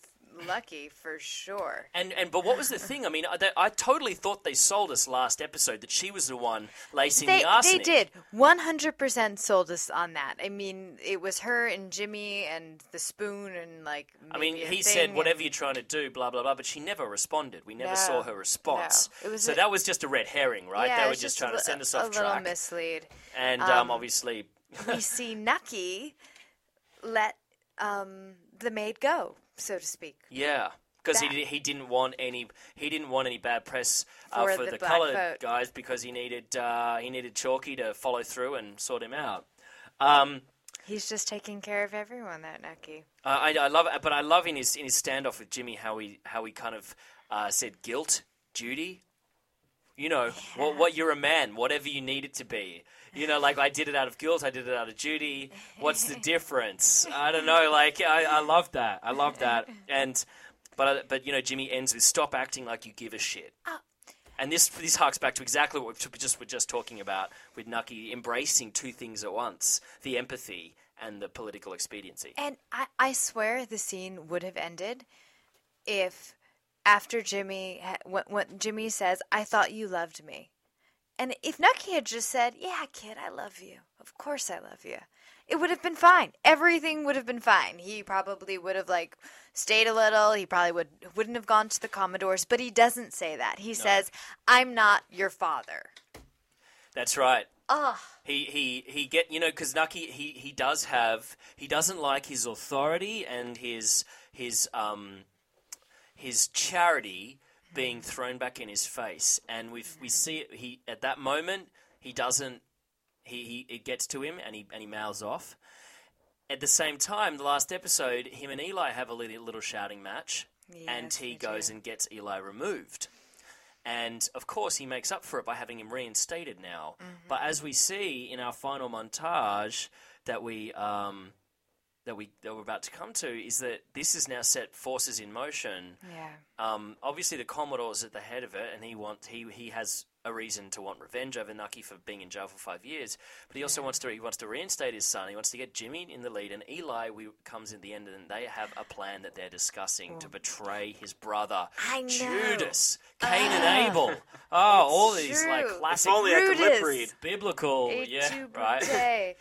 [0.47, 1.87] Lucky for sure.
[1.93, 3.05] And and but what was the thing?
[3.05, 6.27] I mean, I, they, I totally thought they sold us last episode that she was
[6.27, 7.83] the one lacing They, the they arsenic.
[7.83, 10.35] did 100% sold us on that.
[10.43, 14.07] I mean, it was her and Jimmy and the spoon and like.
[14.31, 16.65] I mean, a he said, "Whatever and- you're trying to do, blah blah blah," but
[16.65, 17.63] she never responded.
[17.65, 19.09] We never No, saw her response.
[19.23, 19.29] no.
[19.29, 20.87] It was so a- that was just a red herring, right?
[20.87, 22.43] Yeah, they were just a trying to send us off a off little track.
[22.43, 23.05] mislead.
[23.37, 24.45] and um, um, obviously,
[24.87, 26.15] we see Nucky
[27.03, 27.35] let
[27.77, 30.17] um, the maid go, so to speak.
[30.29, 30.69] yeah.
[31.03, 34.51] Because he, did, he didn't want any he didn't want any bad press uh, For
[34.51, 35.39] for the the, coloured vote.
[35.39, 39.47] guys because he needed uh, he needed Chalky to follow through and sort him out.
[39.99, 40.41] Um,
[40.85, 43.03] He's just taking care of everyone, that Nucky.
[43.25, 45.73] Uh, I, I love it, but I love in his in his standoff with Jimmy
[45.73, 46.95] how he how he kind of
[47.31, 48.21] uh, said guilt,
[48.53, 49.03] duty.
[49.97, 52.83] You know, what what you're a man, whatever you need it to be.
[53.13, 55.51] You know, like I did it out of guilt, I did it out of duty.
[55.79, 57.05] What's the difference?
[57.13, 57.69] I don't know.
[57.71, 59.01] Like I, I love that.
[59.03, 59.67] I love that.
[59.89, 60.23] And
[60.77, 63.53] but I- but you know, Jimmy ends with stop acting like you give a shit.
[63.67, 63.79] Oh.
[64.39, 67.67] And this this harks back to exactly what we just were just talking about with
[67.67, 72.33] Nucky embracing two things at once: the empathy and the political expediency.
[72.37, 75.03] And I, I swear the scene would have ended
[75.87, 76.33] if
[76.85, 80.50] after Jimmy, when, when Jimmy says, I thought you loved me.
[81.21, 83.77] And if Nucky had just said, Yeah, kid, I love you.
[83.99, 84.97] Of course I love you.
[85.47, 86.31] It would have been fine.
[86.43, 87.77] Everything would have been fine.
[87.77, 89.15] He probably would have like
[89.53, 90.31] stayed a little.
[90.31, 93.59] He probably would wouldn't have gone to the Commodores, but he doesn't say that.
[93.59, 94.09] He says,
[94.47, 95.91] "I'm not your father."
[96.95, 97.45] That's right.
[97.69, 97.97] Ugh.
[98.23, 102.25] He he he get you know because Nucky he he does have he doesn't like
[102.25, 105.25] his authority and his his um
[106.15, 107.37] his charity
[107.73, 111.69] being thrown back in his face and we we see it he at that moment
[111.99, 112.61] he doesn't
[113.23, 115.55] he, he it gets to him and he and he mouths off.
[116.49, 120.03] At the same time, the last episode, him and Eli have a little, little shouting
[120.03, 120.47] match,
[120.85, 123.07] and he goes and gets Eli removed.
[123.85, 126.95] And of course, he makes up for it by having him reinstated now.
[127.01, 127.11] Mm-hmm.
[127.29, 129.87] But as we see in our final montage
[130.25, 131.29] that we um,
[132.05, 135.19] that we that we're about to come to, is that this has now set forces
[135.19, 135.97] in motion.
[136.09, 136.29] Yeah.
[136.57, 140.05] Um, obviously, the Commodore's at the head of it, and he wants he he has
[140.23, 143.17] a reason to want revenge over Nucky for being in jail for five years.
[143.47, 145.29] But he also wants to he wants to reinstate his son.
[145.29, 148.07] He wants to get Jimmy in the lead, and Eli we, comes in the end,
[148.07, 152.07] and they have a plan that they're discussing to betray his brother I know.
[152.07, 154.13] Judas, Cain and Abel.
[154.53, 155.75] Oh, all these like true.
[155.75, 157.09] If classic only I could lip read.
[157.21, 159.35] biblical, Et yeah, right.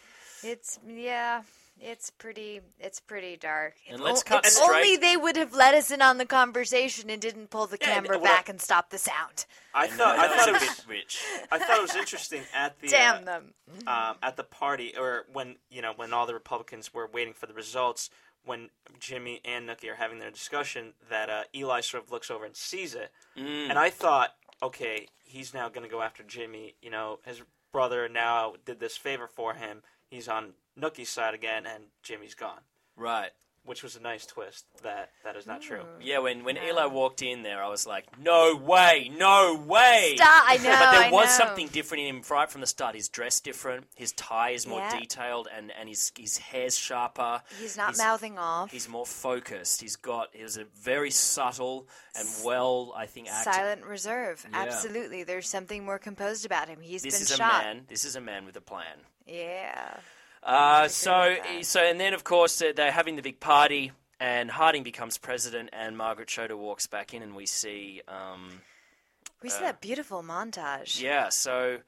[0.44, 1.42] It's yeah.
[1.82, 2.60] It's pretty.
[2.78, 3.74] It's pretty dark.
[3.88, 6.18] And If let's o- cut if straight- only they would have let us in on
[6.18, 9.46] the conversation and didn't pull the Yeah, camera well, back and stop the sound.
[9.72, 11.24] I thought I thought it was a bit rich.
[11.50, 13.54] I thought it was interesting at the Damn uh, them.
[13.86, 17.46] um, at the party or when you know when all the Republicans were waiting for
[17.46, 18.10] the results
[18.44, 22.44] when Jimmy and Nucky are having their discussion that uh, Eli sort of looks over
[22.44, 23.70] and sees it Mm.
[23.70, 27.40] and I thought okay he's now going to go after Jimmy you know his
[27.72, 32.60] brother now did this favor for him he's on Nucky's side again and Jimmy's gone
[32.96, 33.30] Right.
[33.64, 37.20] which was a nice twist that that is not true Yeah, when, when Eli walked
[37.22, 40.14] in there, I was like, no way, no way.
[40.16, 40.44] Stop!
[40.48, 40.62] I know.
[40.64, 41.44] But there I was know.
[41.46, 42.94] something different in him right from the start.
[42.94, 44.98] His dress different, his tie is more Yeah.
[44.98, 47.42] detailed, and, and his his hair's sharper.
[47.60, 48.70] He's not mouthing off.
[48.72, 49.82] He's more focused.
[49.82, 53.52] He's got he was a very subtle and well, I think, acted.
[53.52, 54.44] Silent reserve.
[54.50, 54.62] Yeah.
[54.62, 55.22] Absolutely.
[55.24, 56.80] There's something more composed about him.
[56.80, 57.62] He's This been is a shot.
[57.62, 57.84] man.
[57.88, 58.96] This is a man with a plan.
[59.26, 59.96] Yeah.
[60.42, 64.82] Uh, so, so, and then of course they're, they're having the big party, and Harding
[64.82, 68.60] becomes president, and Margaret Schroeder walks back in, and we see, um,
[69.42, 71.00] We see that beautiful montage.
[71.00, 71.78] yeah, so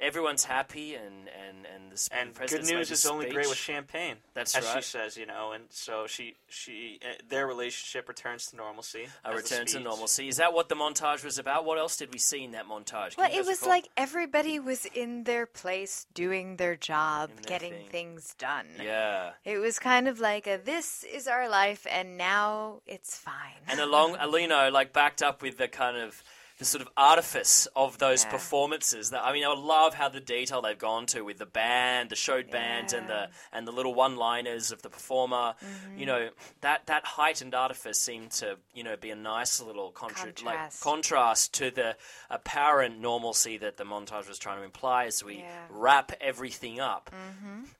[0.00, 4.16] everyone's happy, and and and the and good news is only great with champagne.
[4.34, 8.56] That's as she says, you know, and so she she uh, their relationship returns to
[8.56, 9.08] normalcy.
[9.24, 10.28] A return to normalcy.
[10.28, 11.64] Is that what the montage was about?
[11.64, 13.16] What else did we see in that montage?
[13.16, 13.68] Can Well, it was recall?
[13.68, 17.88] like everybody was in their place doing their job, their getting thing.
[17.88, 18.66] things done.
[18.82, 19.30] yeah.
[19.44, 23.34] It was kind of like a this is our life and now it's fine.
[23.68, 26.22] and along you know like backed up with the kind of
[26.58, 28.30] the sort of artifice of those Yeah.
[28.32, 32.10] performances that I mean I love how the detail they've gone to with the band
[32.10, 35.98] the showed band and the and the little one liners of the performer Mm-hmm.
[35.98, 36.30] you know
[36.62, 40.82] that that heightened artifice seemed to you know be a nice little contra- like Contrast.
[40.82, 41.96] contrast to the
[42.28, 45.42] apparent normalcy that the montage was trying to imply as we Yeah.
[45.66, 45.78] Mm-hmm.
[45.78, 47.10] wrap everything up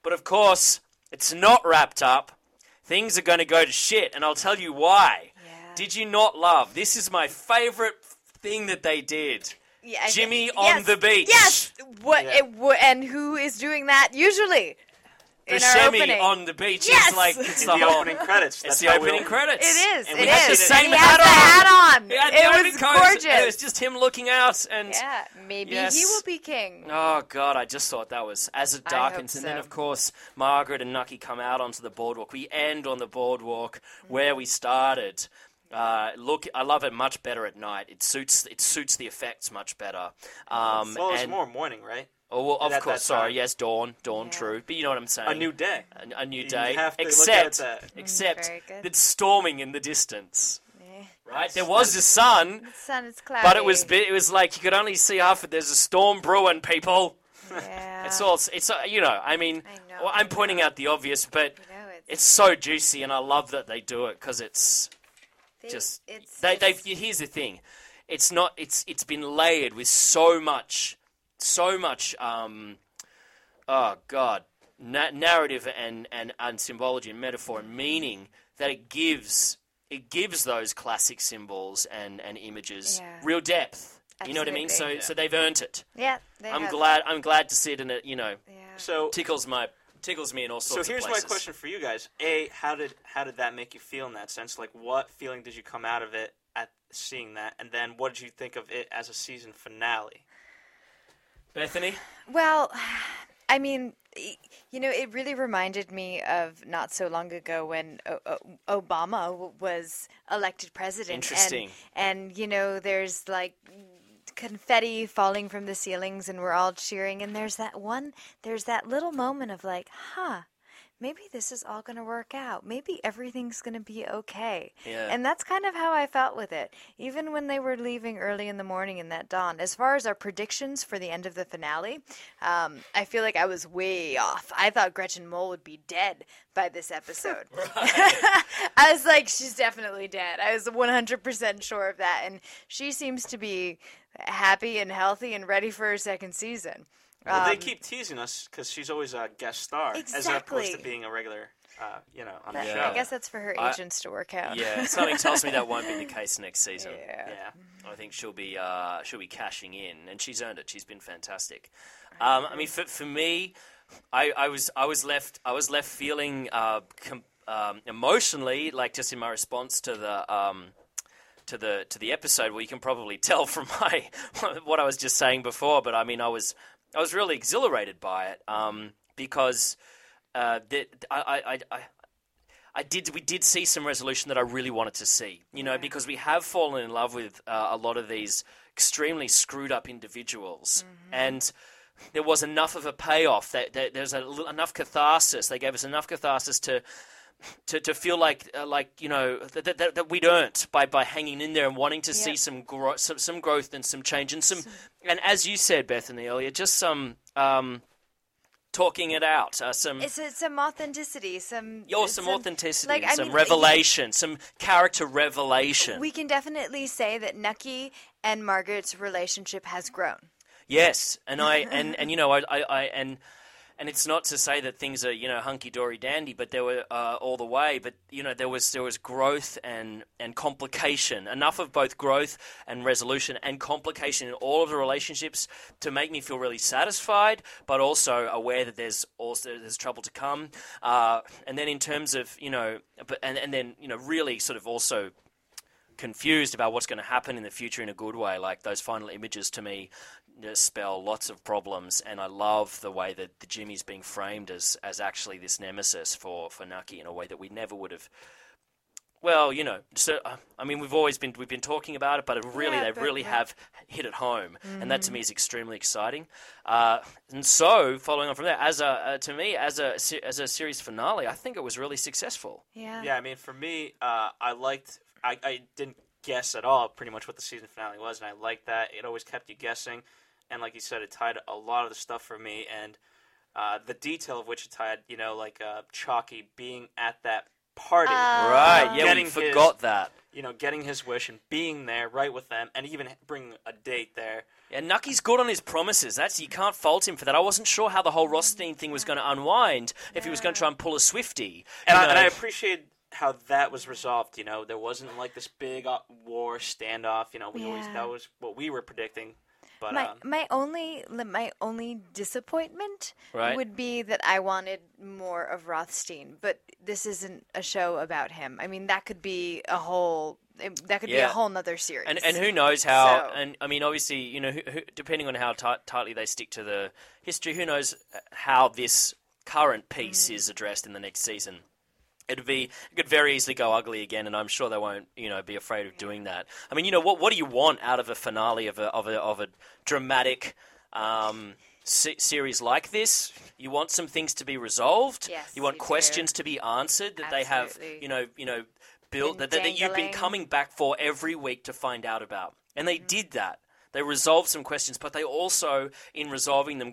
[0.02, 2.32] but of course it's not wrapped up
[2.84, 5.32] things are going to go to shit and I'll tell you why
[5.74, 6.74] did you not love?
[6.74, 7.97] This is my favorite
[8.40, 9.54] thing that they did.
[9.82, 11.28] Yeah, I- Jimmy on yes, the beach.
[11.28, 11.72] Yes.
[12.02, 12.24] What?
[12.24, 12.38] Yeah.
[12.38, 14.76] It, wha- and who is doing that usually?
[15.48, 17.10] The in our on the beach Yes!
[17.12, 18.62] is like it's the, the whole, opening credits.
[18.64, 19.66] It's the opening credits.
[19.66, 20.08] It is.
[20.08, 20.58] And it we had is.
[20.58, 21.68] the same and he hat has the on.
[21.70, 22.10] hat on.
[22.10, 23.24] He had it opening was gorgeous.
[23.24, 25.24] and it was just him looking out and yeah.
[25.46, 25.96] Maybe Yes.
[25.96, 26.84] he will be king.
[26.90, 27.56] Oh God!
[27.56, 30.92] I just thought that was as it darkens, hope and then of course Margaret and
[30.92, 32.32] Nucky come out onto the boardwalk.
[32.32, 35.28] We end on the boardwalk where we started.
[35.72, 37.86] Uh, look, I love it much better at night.
[37.88, 40.10] It suits it suits the effects much better.
[40.48, 42.08] Um, Well, it's and- more morning, right?
[42.30, 43.02] Oh, well, of course.
[43.04, 44.32] Sorry, yes, dawn, dawn, Yeah.
[44.32, 44.62] true.
[44.66, 45.28] But you know what I'm saying.
[45.30, 45.84] A new day.
[45.96, 46.74] a, a new You day.
[46.74, 47.90] have to look except, at that.
[47.96, 50.60] except very it's storming in the distance.
[51.24, 53.46] Right, there was the sun, the sun is cloudy.
[53.46, 55.44] but it was bi- it was like you could only see half.
[55.44, 55.50] It.
[55.50, 57.16] There's a storm brewing, people.
[57.50, 58.06] Yeah.
[58.06, 58.40] It's all.
[58.52, 59.20] It's uh, you know.
[59.22, 62.06] I mean, I know, well, I I'm pointing out the obvious, but You know, it's,
[62.08, 64.88] it's so juicy, and I love that they do it because it's
[65.60, 66.56] they- just it's, they.
[66.56, 66.70] They.
[66.70, 67.60] it's- Here's the thing,
[68.06, 68.52] it's not.
[68.56, 70.96] It's it's been layered with so much,
[71.38, 72.14] so much.
[72.18, 72.76] Um,
[73.66, 74.44] oh God,
[74.78, 78.28] na- narrative and, and and symbology and metaphor and meaning
[78.58, 79.58] that it gives.
[79.90, 83.20] It gives those classic symbols and, and images Yeah.
[83.24, 83.98] real depth.
[84.26, 84.68] You know what I mean?
[84.68, 85.00] So Absolutely.
[85.00, 85.84] so they've earned it.
[85.96, 86.18] yeah.
[86.40, 87.02] They I'm have- glad.
[87.06, 88.54] I'm glad to see it in a you know Yeah.
[88.76, 89.68] So tickles my
[90.02, 90.86] tickles me in all sorts.
[90.86, 93.74] So here's of my question for you guys: A, how did how did that make
[93.74, 94.58] you feel in that sense?
[94.58, 97.54] Like, what feeling did you come out of it at seeing that?
[97.58, 100.24] And then, what did you think of it as a season finale?
[101.54, 101.94] Bethany.
[102.30, 102.70] Well,
[103.48, 103.94] I mean,
[104.70, 109.30] you know, it really reminded me of not so long ago when o- o- Obama
[109.30, 111.14] w- was elected president.
[111.14, 111.70] and- Interesting.
[111.96, 113.54] And, you know, there's like
[114.38, 118.12] confetti falling from the ceilings and we're all cheering and there's that one
[118.42, 120.42] there's that little moment of like huh
[121.00, 122.66] maybe this is all going to work out.
[122.66, 124.72] Maybe everything's going to be okay.
[124.84, 125.08] Yeah.
[125.10, 126.74] And that's kind of how I felt with it.
[126.98, 130.06] Even when they were leaving early in the morning in that dawn, as far as
[130.06, 132.00] our predictions for the end of the finale,
[132.42, 134.52] um, I feel like I was way off.
[134.56, 136.24] I thought Gretchen Mol would be dead
[136.54, 137.44] by this episode.
[137.76, 140.40] I was like, she's definitely dead.
[140.40, 142.22] I was 100% sure of that.
[142.24, 143.78] And she seems to be
[144.18, 146.86] happy and healthy and ready for her second season.
[147.26, 150.78] Well, they Um, keep teasing us because she's always a guest star as opposed to
[150.78, 151.50] being a regular,
[151.80, 152.80] uh, you know, on the show.
[152.80, 154.56] I guess that's for her I- agents to work out.
[154.56, 156.92] Yeah, something tells me that won't be the case next season.
[156.98, 157.28] Yeah.
[157.28, 157.90] yeah.
[157.90, 160.70] I think she'll be uh, she'll be cashing in, and she's earned it.
[160.70, 161.70] She's been fantastic.
[162.20, 163.54] Um, I mean, for, for me,
[164.12, 168.94] I, I was I was left I was left feeling uh, com- um, emotionally like
[168.94, 170.32] just in my response to the.
[170.32, 170.66] Um,
[171.48, 174.08] to the to the episode, well, you can probably tell from my
[174.64, 175.82] what I was just saying before.
[175.82, 176.54] But I mean, I was
[176.94, 179.76] I was really exhilarated by it um, because
[180.34, 181.80] uh, that I, I, I
[182.74, 183.12] I did.
[183.12, 185.42] We did see some resolution that I really wanted to see.
[185.52, 189.28] You know, because we have fallen in love with uh, a lot of these extremely
[189.28, 191.50] screwed up individuals, and
[192.12, 193.52] there was enough of a payoff.
[193.52, 195.48] That, that there's a, enough catharsis.
[195.48, 196.82] They gave us enough catharsis to.
[197.66, 201.04] To, to feel like uh, like you know that, that, that we'd earned by, by
[201.04, 204.32] hanging in there and wanting to see some growth some, some growth and some change
[204.32, 204.58] and some
[205.08, 207.80] and as you said Bethany earlier just some um,
[208.72, 213.28] talking it out uh, some It's, it's some authenticity, some Yo, some, authenticity, like, some
[213.28, 216.00] mean, revelation, some character revelation.
[216.00, 220.30] We can definitely say that Nucky and Margaret's relationship has grown.
[220.66, 223.18] yes, and I and, and you know I, I, I and
[223.78, 226.64] and it's not to say that things are you know hunky dory dandy, but there
[226.64, 227.78] were uh, all the way.
[227.78, 232.38] But you know there was there was growth and and complication, enough of both growth
[232.66, 235.46] and resolution and complication in all of the relationships
[235.80, 240.10] to make me feel really satisfied, but also aware that there's also there's trouble to
[240.10, 240.48] come.
[240.82, 244.38] Uh, and then in terms of you know, but and and then you know really
[244.38, 245.10] sort of also
[245.98, 248.38] confused about what's going to happen in the future in a good way.
[248.38, 249.90] Like those final images to me
[250.54, 254.76] spell lots of problems, and I love the way that the Jimmy's being framed as
[254.82, 258.08] as actually this nemesis for for Nucky in a way that we never would have.
[259.20, 262.26] Well, you know, so uh, I mean, we've always been we've been talking about it,
[262.26, 263.32] but it really Yeah, they but really right.
[263.32, 263.56] have
[263.88, 266.28] hit it home, and that to me is extremely exciting.
[266.64, 266.98] Uh,
[267.32, 270.46] and so, following on from that, as a uh, to me as a as a
[270.46, 272.64] series finale, I think it was really successful.
[272.74, 273.02] Yeah.
[273.02, 275.00] Yeah, I mean, for me, uh, I liked.
[275.24, 278.32] I, I didn't guess at all pretty much what the season finale was, and I
[278.40, 278.90] liked that.
[278.96, 280.02] It always kept you guessing,
[280.50, 282.98] and like you said, it tied a lot of the stuff for me, and
[283.56, 284.98] uh, the detail of which it tied.
[285.08, 287.44] You know, like uh, Chalky being at that
[287.74, 288.90] party, Uh, Right?
[288.96, 290.10] Yeah, Getting we his- forgot that.
[290.32, 293.72] you know, getting his wish and being there right with them, and even bringing a
[293.72, 294.44] date there.
[294.70, 296.16] Yeah, Nucky's good on his promises.
[296.16, 297.34] That's you can't fault him for that.
[297.34, 300.40] I wasn't sure how the whole Rothstein thing was going to unwind if he was
[300.40, 301.64] going to try and pull a Swifty.
[301.86, 302.18] And, I, and?
[302.18, 304.36] I appreciate how that was resolved.
[304.36, 307.26] You know, there wasn't like this big uh, war standoff.
[307.32, 309.36] You know, we always that was what we were predicting.
[309.80, 313.56] But My um, my only my only disappointment Right.
[313.56, 318.58] would be that I wanted more of Rothstein, but this isn't a show about him.
[318.60, 320.38] I mean, that could be a whole
[320.86, 322.08] that could be a whole nother series.
[322.08, 323.28] and and who knows how?
[323.28, 326.26] So- And I mean, obviously, you know, who, who, depending on how tight, tightly they
[326.26, 326.90] stick to the
[327.22, 327.94] history, who knows
[328.32, 329.14] how this
[329.44, 331.60] current piece is addressed in the next season.
[332.28, 335.28] It'd be it could very easily go ugly again, and I'm sure they won't, you
[335.28, 336.46] know, be afraid of doing that.
[336.70, 338.86] I mean, you know, what what do you want out of a finale of a
[338.88, 339.48] of a of a
[339.84, 340.54] dramatic
[340.92, 341.54] um,
[341.84, 343.32] se- series like this?
[343.56, 345.28] You want some things to be resolved.
[345.30, 345.86] Yes, you want you do.
[345.86, 348.64] questions to be answered that they have, you know, you know,
[349.10, 352.54] built that, that, that you've been coming back for every week to find out about,
[352.76, 353.58] and they did that.
[353.92, 356.92] They resolved some questions, but they also, in resolving them,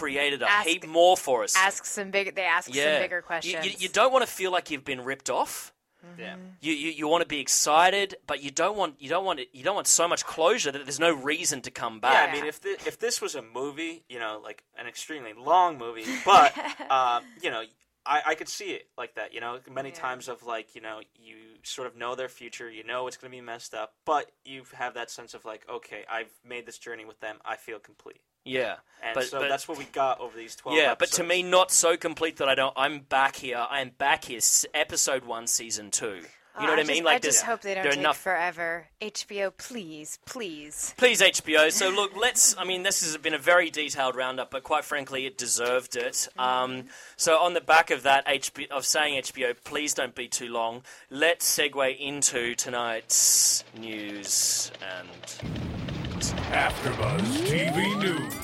[0.00, 1.54] created a Ask- heap more for us.
[1.56, 3.64] ask some big they ask yeah, some bigger questions.
[3.64, 5.72] You, you don't want to feel like you've been ripped off.
[6.18, 9.38] yeah, You, you, you want to be excited, but you don't want you don't want
[9.40, 12.12] it, you don't want so much closure that there's no reason to come back.
[12.14, 12.30] yeah.
[12.30, 15.78] I mean, if thi- if this was a movie, you know, like an extremely long
[15.78, 16.52] movie, but
[16.90, 17.62] uh, you know.
[18.06, 19.94] I, I could see it like that, you know, many Yeah.
[19.94, 23.32] times of like, you know, you sort of know their future, you know it's going
[23.32, 26.76] to be messed up, but you have that sense of like, okay, I've made this
[26.76, 28.20] journey with them, I feel complete.
[28.44, 31.24] Yeah, And but, so but- that's what we got over these 12 yeah, but to
[31.24, 32.74] me, not so complete that I don't.
[32.76, 33.64] I'm back here.
[33.68, 34.40] I am back here.
[34.72, 36.20] Episode one, season two.
[36.56, 36.96] You know Oh, what I, I mean?
[36.98, 38.86] Just, like I just hope they don't there take enough forever.
[39.02, 40.94] HBO, please, please.
[40.96, 41.72] Please, HBO.
[41.72, 42.56] So, look, let's.
[42.56, 46.28] I mean, this has been a very detailed roundup, but quite frankly, it deserved it.
[46.38, 46.84] Um,
[47.16, 50.84] so, on the back of that, HBO, of saying HBO, please don't be too long.
[51.10, 55.73] Let's segue into tonight's news and.
[56.14, 58.34] AfterBuzz TV News.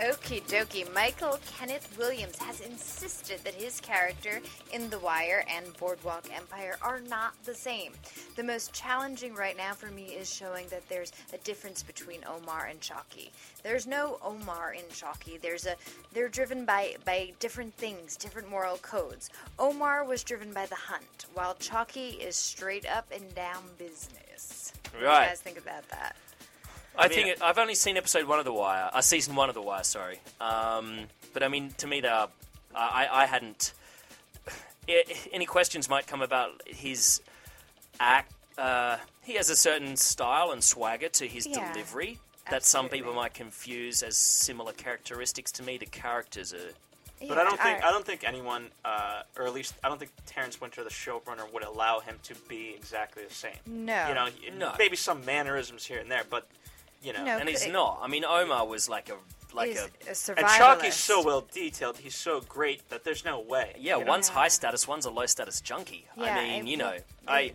[0.00, 0.90] Okie dokie.
[0.94, 4.40] Michael Kenneth Williams has insisted that his character
[4.72, 7.92] in The Wire and Boardwalk Empire are not the same.
[8.36, 12.66] The most challenging right now for me is showing that there's a difference between Omar
[12.70, 13.32] and Chalky.
[13.62, 15.36] There's no Omar in Chalky.
[15.36, 15.74] There's a
[16.14, 19.28] they're driven by by different things, different moral codes.
[19.58, 24.72] Omar was driven by the hunt, while Chalky is straight up and down business.
[24.92, 25.22] What do Right.
[25.24, 26.16] you guys think about that?
[26.98, 29.48] I, mean- think it, I've only seen episode one of The Wire, uh, season one
[29.48, 29.84] of The Wire.
[29.84, 31.00] Sorry, um,
[31.32, 32.28] but I mean, to me, they are.
[32.74, 33.72] I, I hadn't.
[34.88, 37.20] I, any questions might come about his
[38.00, 38.32] act.
[38.56, 42.18] Uh, he has a certain style and swagger to his Yeah, delivery
[42.50, 45.52] that some people might confuse as similar characteristics.
[45.52, 46.58] To me, the characters are.
[47.28, 47.84] But I don't think alright.
[47.84, 51.52] I don't think anyone, uh, or at least I don't think Terrence Winter, the showrunner,
[51.52, 53.54] would allow him to be exactly the same.
[53.66, 54.08] No.
[54.08, 54.72] You know, No.
[54.78, 56.46] maybe some mannerisms here and there, but
[57.02, 57.38] you know, No.
[57.38, 58.00] And he's it- not.
[58.02, 59.14] I mean, Omar was like a
[59.54, 60.58] like a a and survivalist.
[60.58, 61.96] Chalky's so well detailed.
[61.98, 63.74] He's so great that there's no way.
[63.78, 64.10] Yeah, you know?
[64.10, 66.06] one's high status, one's a low status junkie.
[66.16, 67.52] Yeah, I mean, it- you know, well, I,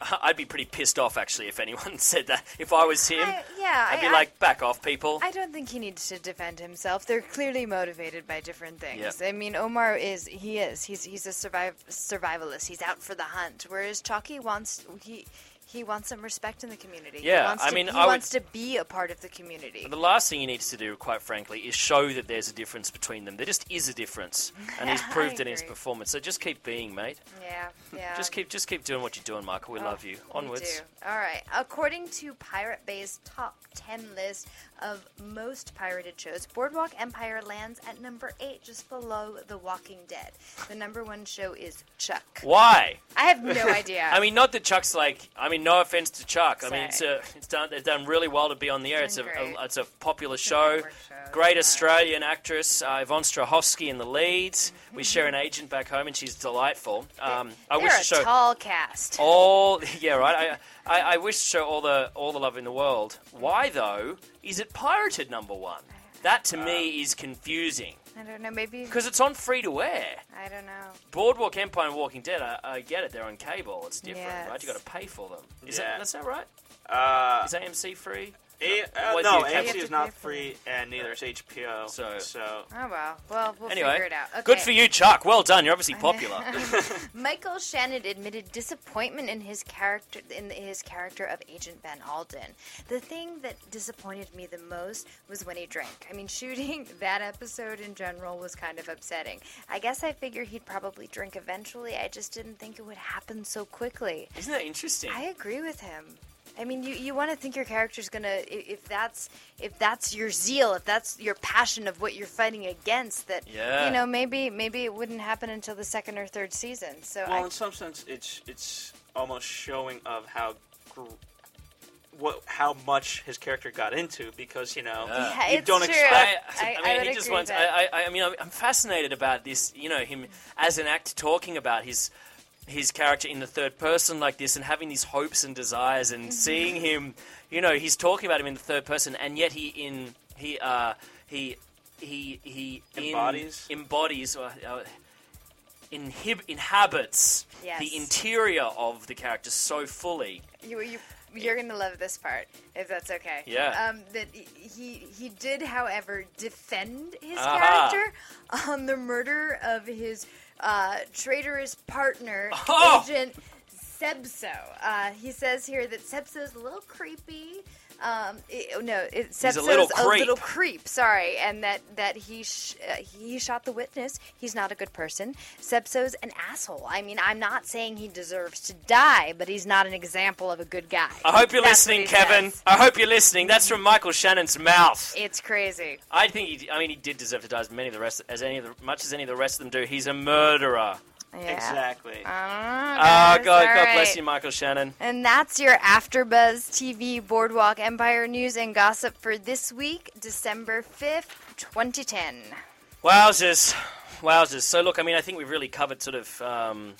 [0.22, 2.44] I'd be pretty pissed off actually if anyone said that.
[2.58, 5.20] If I was him, I- yeah, I'd be I- like, back off, people.
[5.22, 7.04] I don't think he needs to defend himself.
[7.06, 9.18] They're clearly motivated by different things.
[9.20, 9.28] Yeah.
[9.28, 12.66] I mean, Omar is he is he's he's a surviv- survivalist.
[12.66, 15.26] He's out for the hunt, whereas Chalky wants he
[15.70, 17.20] he wants some respect in the community.
[17.22, 19.20] Yeah, he wants I to, mean, he I would- wants to be a part of
[19.20, 19.86] the community.
[19.88, 22.90] the last thing he needs to do, quite frankly, is show that there's a difference
[22.90, 23.36] between them.
[23.36, 26.10] There just is a difference, and he's proved it in his performance.
[26.10, 27.18] So just keep being, mate.
[27.42, 28.16] Yeah, yeah.
[28.16, 29.74] Just keep, just keep doing what you're doing, Michael.
[29.74, 30.16] We Oh, love you.
[30.32, 30.82] Onwards.
[31.06, 31.42] All right.
[31.56, 34.48] According to Pirate Bay's top 10 list
[34.82, 40.32] of most pirated shows, Boardwalk Empire lands at number 8, just below The Walking Dead.
[40.68, 42.40] The number one show is Chuck.
[42.42, 42.96] Why?
[43.16, 44.08] I have no idea.
[44.12, 45.28] I mean, not that Chuck's like.
[45.36, 46.62] I mean, no offense to Chuck.
[46.66, 47.68] I mean, it's a, it's done.
[47.70, 49.04] They've done really well to be on the air.
[49.04, 50.82] It's a, a, it's a popular a show.
[51.32, 51.56] Great.
[51.58, 54.72] Australian actress, uh, Yvonne Strahovski in the leads.
[54.94, 57.06] We share an agent back home, and she's delightful.
[57.20, 59.16] Um, I They're wish a to show tall cast.
[59.20, 59.80] all.
[60.00, 60.58] Yeah, right.
[60.86, 63.18] I, I, I wish to show all the all the love in the world.
[63.32, 64.16] Why though?
[64.42, 65.82] Is it pirated number one?
[66.22, 68.50] That to me is confusing I don't know.
[68.50, 68.84] Maybe.
[68.84, 70.16] because it's on free to air.
[70.36, 70.72] I don't know.
[71.10, 73.12] Boardwalk Empire and Walking Dead, I, I get it.
[73.12, 73.84] They're on cable.
[73.86, 74.62] It's different, Yeah, right?
[74.62, 75.38] You got to pay for them.
[75.66, 75.84] Is Yeah.
[75.92, 76.46] that that's that right?
[76.88, 78.34] Uh, Is AMC free?
[78.62, 81.88] A- uh, no, do you have AMC is not free, and neither is HBO.
[81.88, 83.16] So- so Oh well.
[83.30, 84.28] Well, we'll Anyway, figure it out.
[84.32, 84.42] Okay.
[84.42, 85.24] good for you, Chuck.
[85.24, 85.64] Well done.
[85.64, 86.44] You're obviously popular.
[87.14, 92.54] Michael Shannon admitted disappointment in his character in his character of Agent Van Alden.
[92.88, 96.06] The thing that disappointed me the most was when he drank.
[96.10, 99.40] I mean, shooting that episode in general was kind of upsetting.
[99.68, 101.94] I guess I figured he'd probably drink eventually.
[101.96, 104.28] I just didn't think it would happen so quickly.
[104.36, 105.10] Isn't that interesting?
[105.14, 106.04] I agree with him.
[106.60, 110.30] I mean, you, you want to think your character's gonna if that's if that's your
[110.30, 113.86] zeal, if that's your passion of what you're fighting against, that Yeah.
[113.86, 117.02] you know maybe maybe it wouldn't happen until the second or third season.
[117.02, 120.54] So well, I, in some sense, it's it's almost showing of how
[120.94, 121.02] gr-
[122.18, 125.32] what how much his character got into because you know Yeah.
[125.48, 125.88] Yeah, you don't true.
[125.94, 126.60] expect.
[126.62, 127.50] I, I- I I mean, would he just agree wants.
[127.50, 129.72] I, I, I mean, I'm, I'm fascinated about this.
[129.74, 130.26] You know, him
[130.58, 132.10] as an actor talking about his
[132.66, 136.24] his character in the third person like this, and having these hopes and desires, and
[136.24, 136.30] Mm-hmm.
[136.32, 137.14] seeing him.
[137.50, 140.58] You know, he's talking about him in the third person, and yet he in he
[140.60, 140.94] uh
[141.26, 141.56] he
[142.00, 143.66] he he in- Embodies?
[143.70, 144.46] embodies or.
[144.66, 144.84] Uh,
[145.92, 147.80] inhib- inhabits Yes.
[147.80, 150.42] the interior of the character so fully.
[150.62, 150.98] you, you
[151.34, 152.46] you're gonna love this part
[152.76, 153.42] if that's okay.
[153.46, 153.88] Yeah.
[153.88, 157.88] Um, that he he did, however, defend his Aha.
[157.90, 158.12] character
[158.70, 160.26] on the murder of his
[160.60, 163.04] uh, traitorous partner, Oh!
[163.04, 163.34] Agent
[164.00, 164.48] Sebso.
[164.82, 167.60] Uh, he says here that Sebso's a little creepy.
[168.02, 170.88] Um, it, oh, no, it, Sebso's a little a little creep.
[170.88, 174.18] Sorry, and that that he sh- uh, he shot the witness.
[174.36, 175.34] He's not a good person.
[175.60, 176.86] Sebso's an asshole.
[176.88, 180.60] I mean, I'm not saying he deserves to die, but he's not an example of
[180.60, 181.08] a good guy.
[181.24, 182.50] I hope you're That's listening, Kevin.
[182.50, 182.62] says.
[182.66, 183.46] I hope you're listening.
[183.46, 185.14] That's from Michael Shannon's mouth.
[185.16, 185.98] It's crazy.
[186.10, 186.70] I think he.
[186.70, 188.64] I mean, he did deserve to die as many of the rest, as any of
[188.64, 189.86] the, much as any of the rest of them do.
[189.86, 190.96] He's a murderer.
[191.32, 191.52] Yeah.
[191.52, 192.18] Exactly.
[192.24, 194.94] Ah, Oh, God, God bless you, Michael Shannon.
[194.98, 201.56] And that's your AfterBuzz TV Boardwalk Empire news and gossip for this week, December 5th,
[201.56, 202.42] 2010.
[203.04, 203.74] Wowzers,
[204.20, 204.62] wowzers.
[204.62, 206.94] So look, I mean, I think we've really covered sort of um,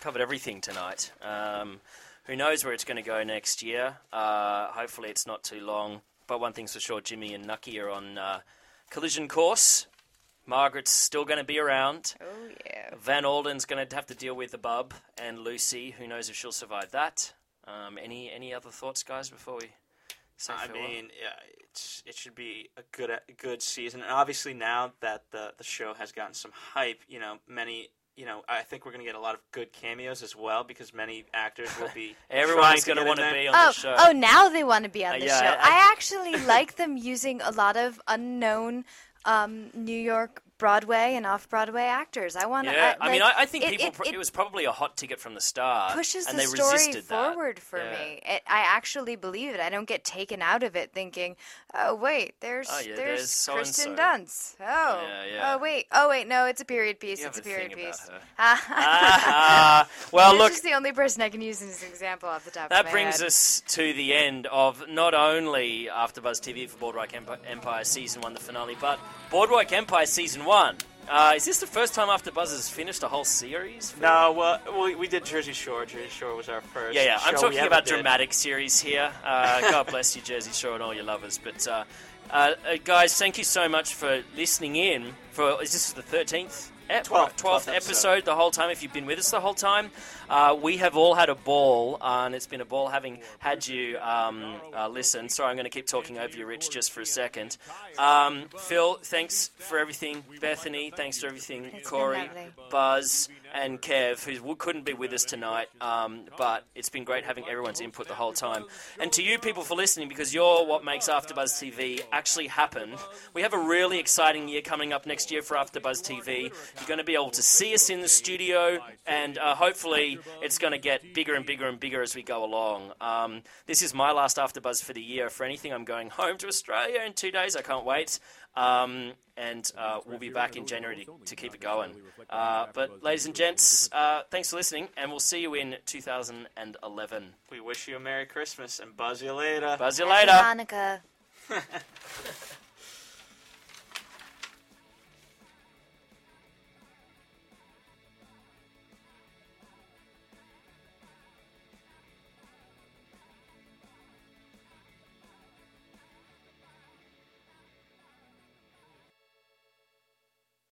[0.00, 1.10] covered everything tonight.
[1.22, 1.80] Um,
[2.24, 3.96] who knows where it's going to go next year?
[4.12, 6.02] Uh, hopefully, it's not too long.
[6.26, 8.40] But one thing's for sure, Jimmy and Nucky are on uh,
[8.90, 9.86] collision course.
[10.50, 12.14] Margaret's still going to be around.
[12.20, 12.26] Oh,
[12.66, 12.90] yeah.
[13.00, 15.92] Van Alden's going to have to deal with the bub and Lucy.
[15.98, 17.32] Who knows if she'll survive that?
[17.66, 19.68] Um, any any other thoughts, guys, before we
[20.36, 20.82] say I farewell?
[20.88, 21.30] mean, yeah,
[21.60, 24.02] it's, it should be a good a good season.
[24.02, 28.26] And obviously now that the the show has gotten some hype, you know, many you
[28.26, 30.92] know, I think we're going to get a lot of good cameos as well because
[30.92, 32.16] many actors will be.
[32.30, 33.94] Everyone's going to want to be on Oh, the show.
[33.98, 34.12] oh!
[34.12, 35.56] Now they want to be on Uh, the yeah, show.
[35.58, 38.84] I- I, actually like them using a lot of unknown
[39.24, 42.36] um, New York Broadway and off-Broadway actors.
[42.36, 42.72] I want to.
[42.72, 43.86] Yeah, I, mean, like, I, I think it, people.
[43.88, 46.42] it, pro- it it was probably a hot ticket from the start, pushes and the
[46.42, 47.32] they story resisted that.
[47.34, 47.90] forward for Yeah.
[47.90, 48.20] me.
[48.46, 49.60] I actually believe it.
[49.60, 51.34] I don't get taken out of it thinking,
[51.74, 54.54] "Oh wait, there's Oh, yeah, there's, there's Kristen so-and-so." Dunst.
[54.60, 55.54] Oh, Yeah, yeah.
[55.54, 57.20] oh wait, oh wait, no, it's a period piece.
[57.20, 58.08] You it's a period piece.
[58.38, 62.64] Ah, well, look, the only person I can use as an example off the top
[62.64, 63.26] of That brings head.
[63.28, 68.40] us to the end of not only AfterBuzz TV for Boardwalk Empire Season 1, the
[68.40, 68.98] finale, but
[69.30, 70.76] Boardwalk Empire Season 1.
[71.08, 73.94] Uh, is this the first time AfterBuzz has finished a whole series?
[74.00, 75.86] No, well, we, we did Jersey Shore.
[75.86, 76.94] Jersey Shore was our first.
[76.96, 77.18] Yeah, yeah.
[77.22, 77.94] I'm talking about did.
[77.94, 79.10] dramatic series here.
[79.24, 81.38] Uh, God bless you, Jersey Shore, and all your lovers.
[81.42, 81.84] But uh,
[82.30, 85.14] uh, uh, guys, thank you so much for listening in.
[85.30, 86.68] For is this the 13th?
[86.90, 87.72] Ep- 12th 12th episode.
[87.74, 89.90] episode the whole time if you've been with us the whole time.
[90.28, 93.66] Uh, we have all had a ball uh, and it's been a ball having had
[93.66, 95.28] you um, uh, listen.
[95.28, 97.56] Sorry i'm going to keep talking over you rich just for a second.
[97.98, 100.22] Um, phil thanks for everything.
[100.40, 101.70] Bethany thanks for everything.
[101.84, 102.28] Corey.
[102.70, 107.48] Buzz and Kev, who couldn't be with us tonight, um, but it's been great having
[107.48, 108.64] everyone's input the whole time.
[109.00, 112.94] And to you people for listening, because you're what makes AfterBuzz TV actually happen.
[113.34, 116.42] We have a really exciting year coming up next year for AfterBuzz TV.
[116.42, 120.58] You're going to be able to see us in the studio, and uh, hopefully it's
[120.58, 122.92] going to get bigger and bigger and bigger as we go along.
[123.00, 125.30] Um, this is my last AfterBuzz for the year.
[125.30, 127.56] For anything, I'm going home to Australia in two days.
[127.56, 128.18] I can't wait.
[128.56, 131.92] Um, and uh, we'll be back in January to, to keep it going.
[132.28, 137.34] Uh, but, ladies and gents, uh, thanks for listening, and we'll see you in 2011.
[137.50, 139.76] We wish you a Merry Christmas and buzz you later.
[139.78, 140.66] Buzz you Happy later.
[140.66, 141.00] Hanukkah.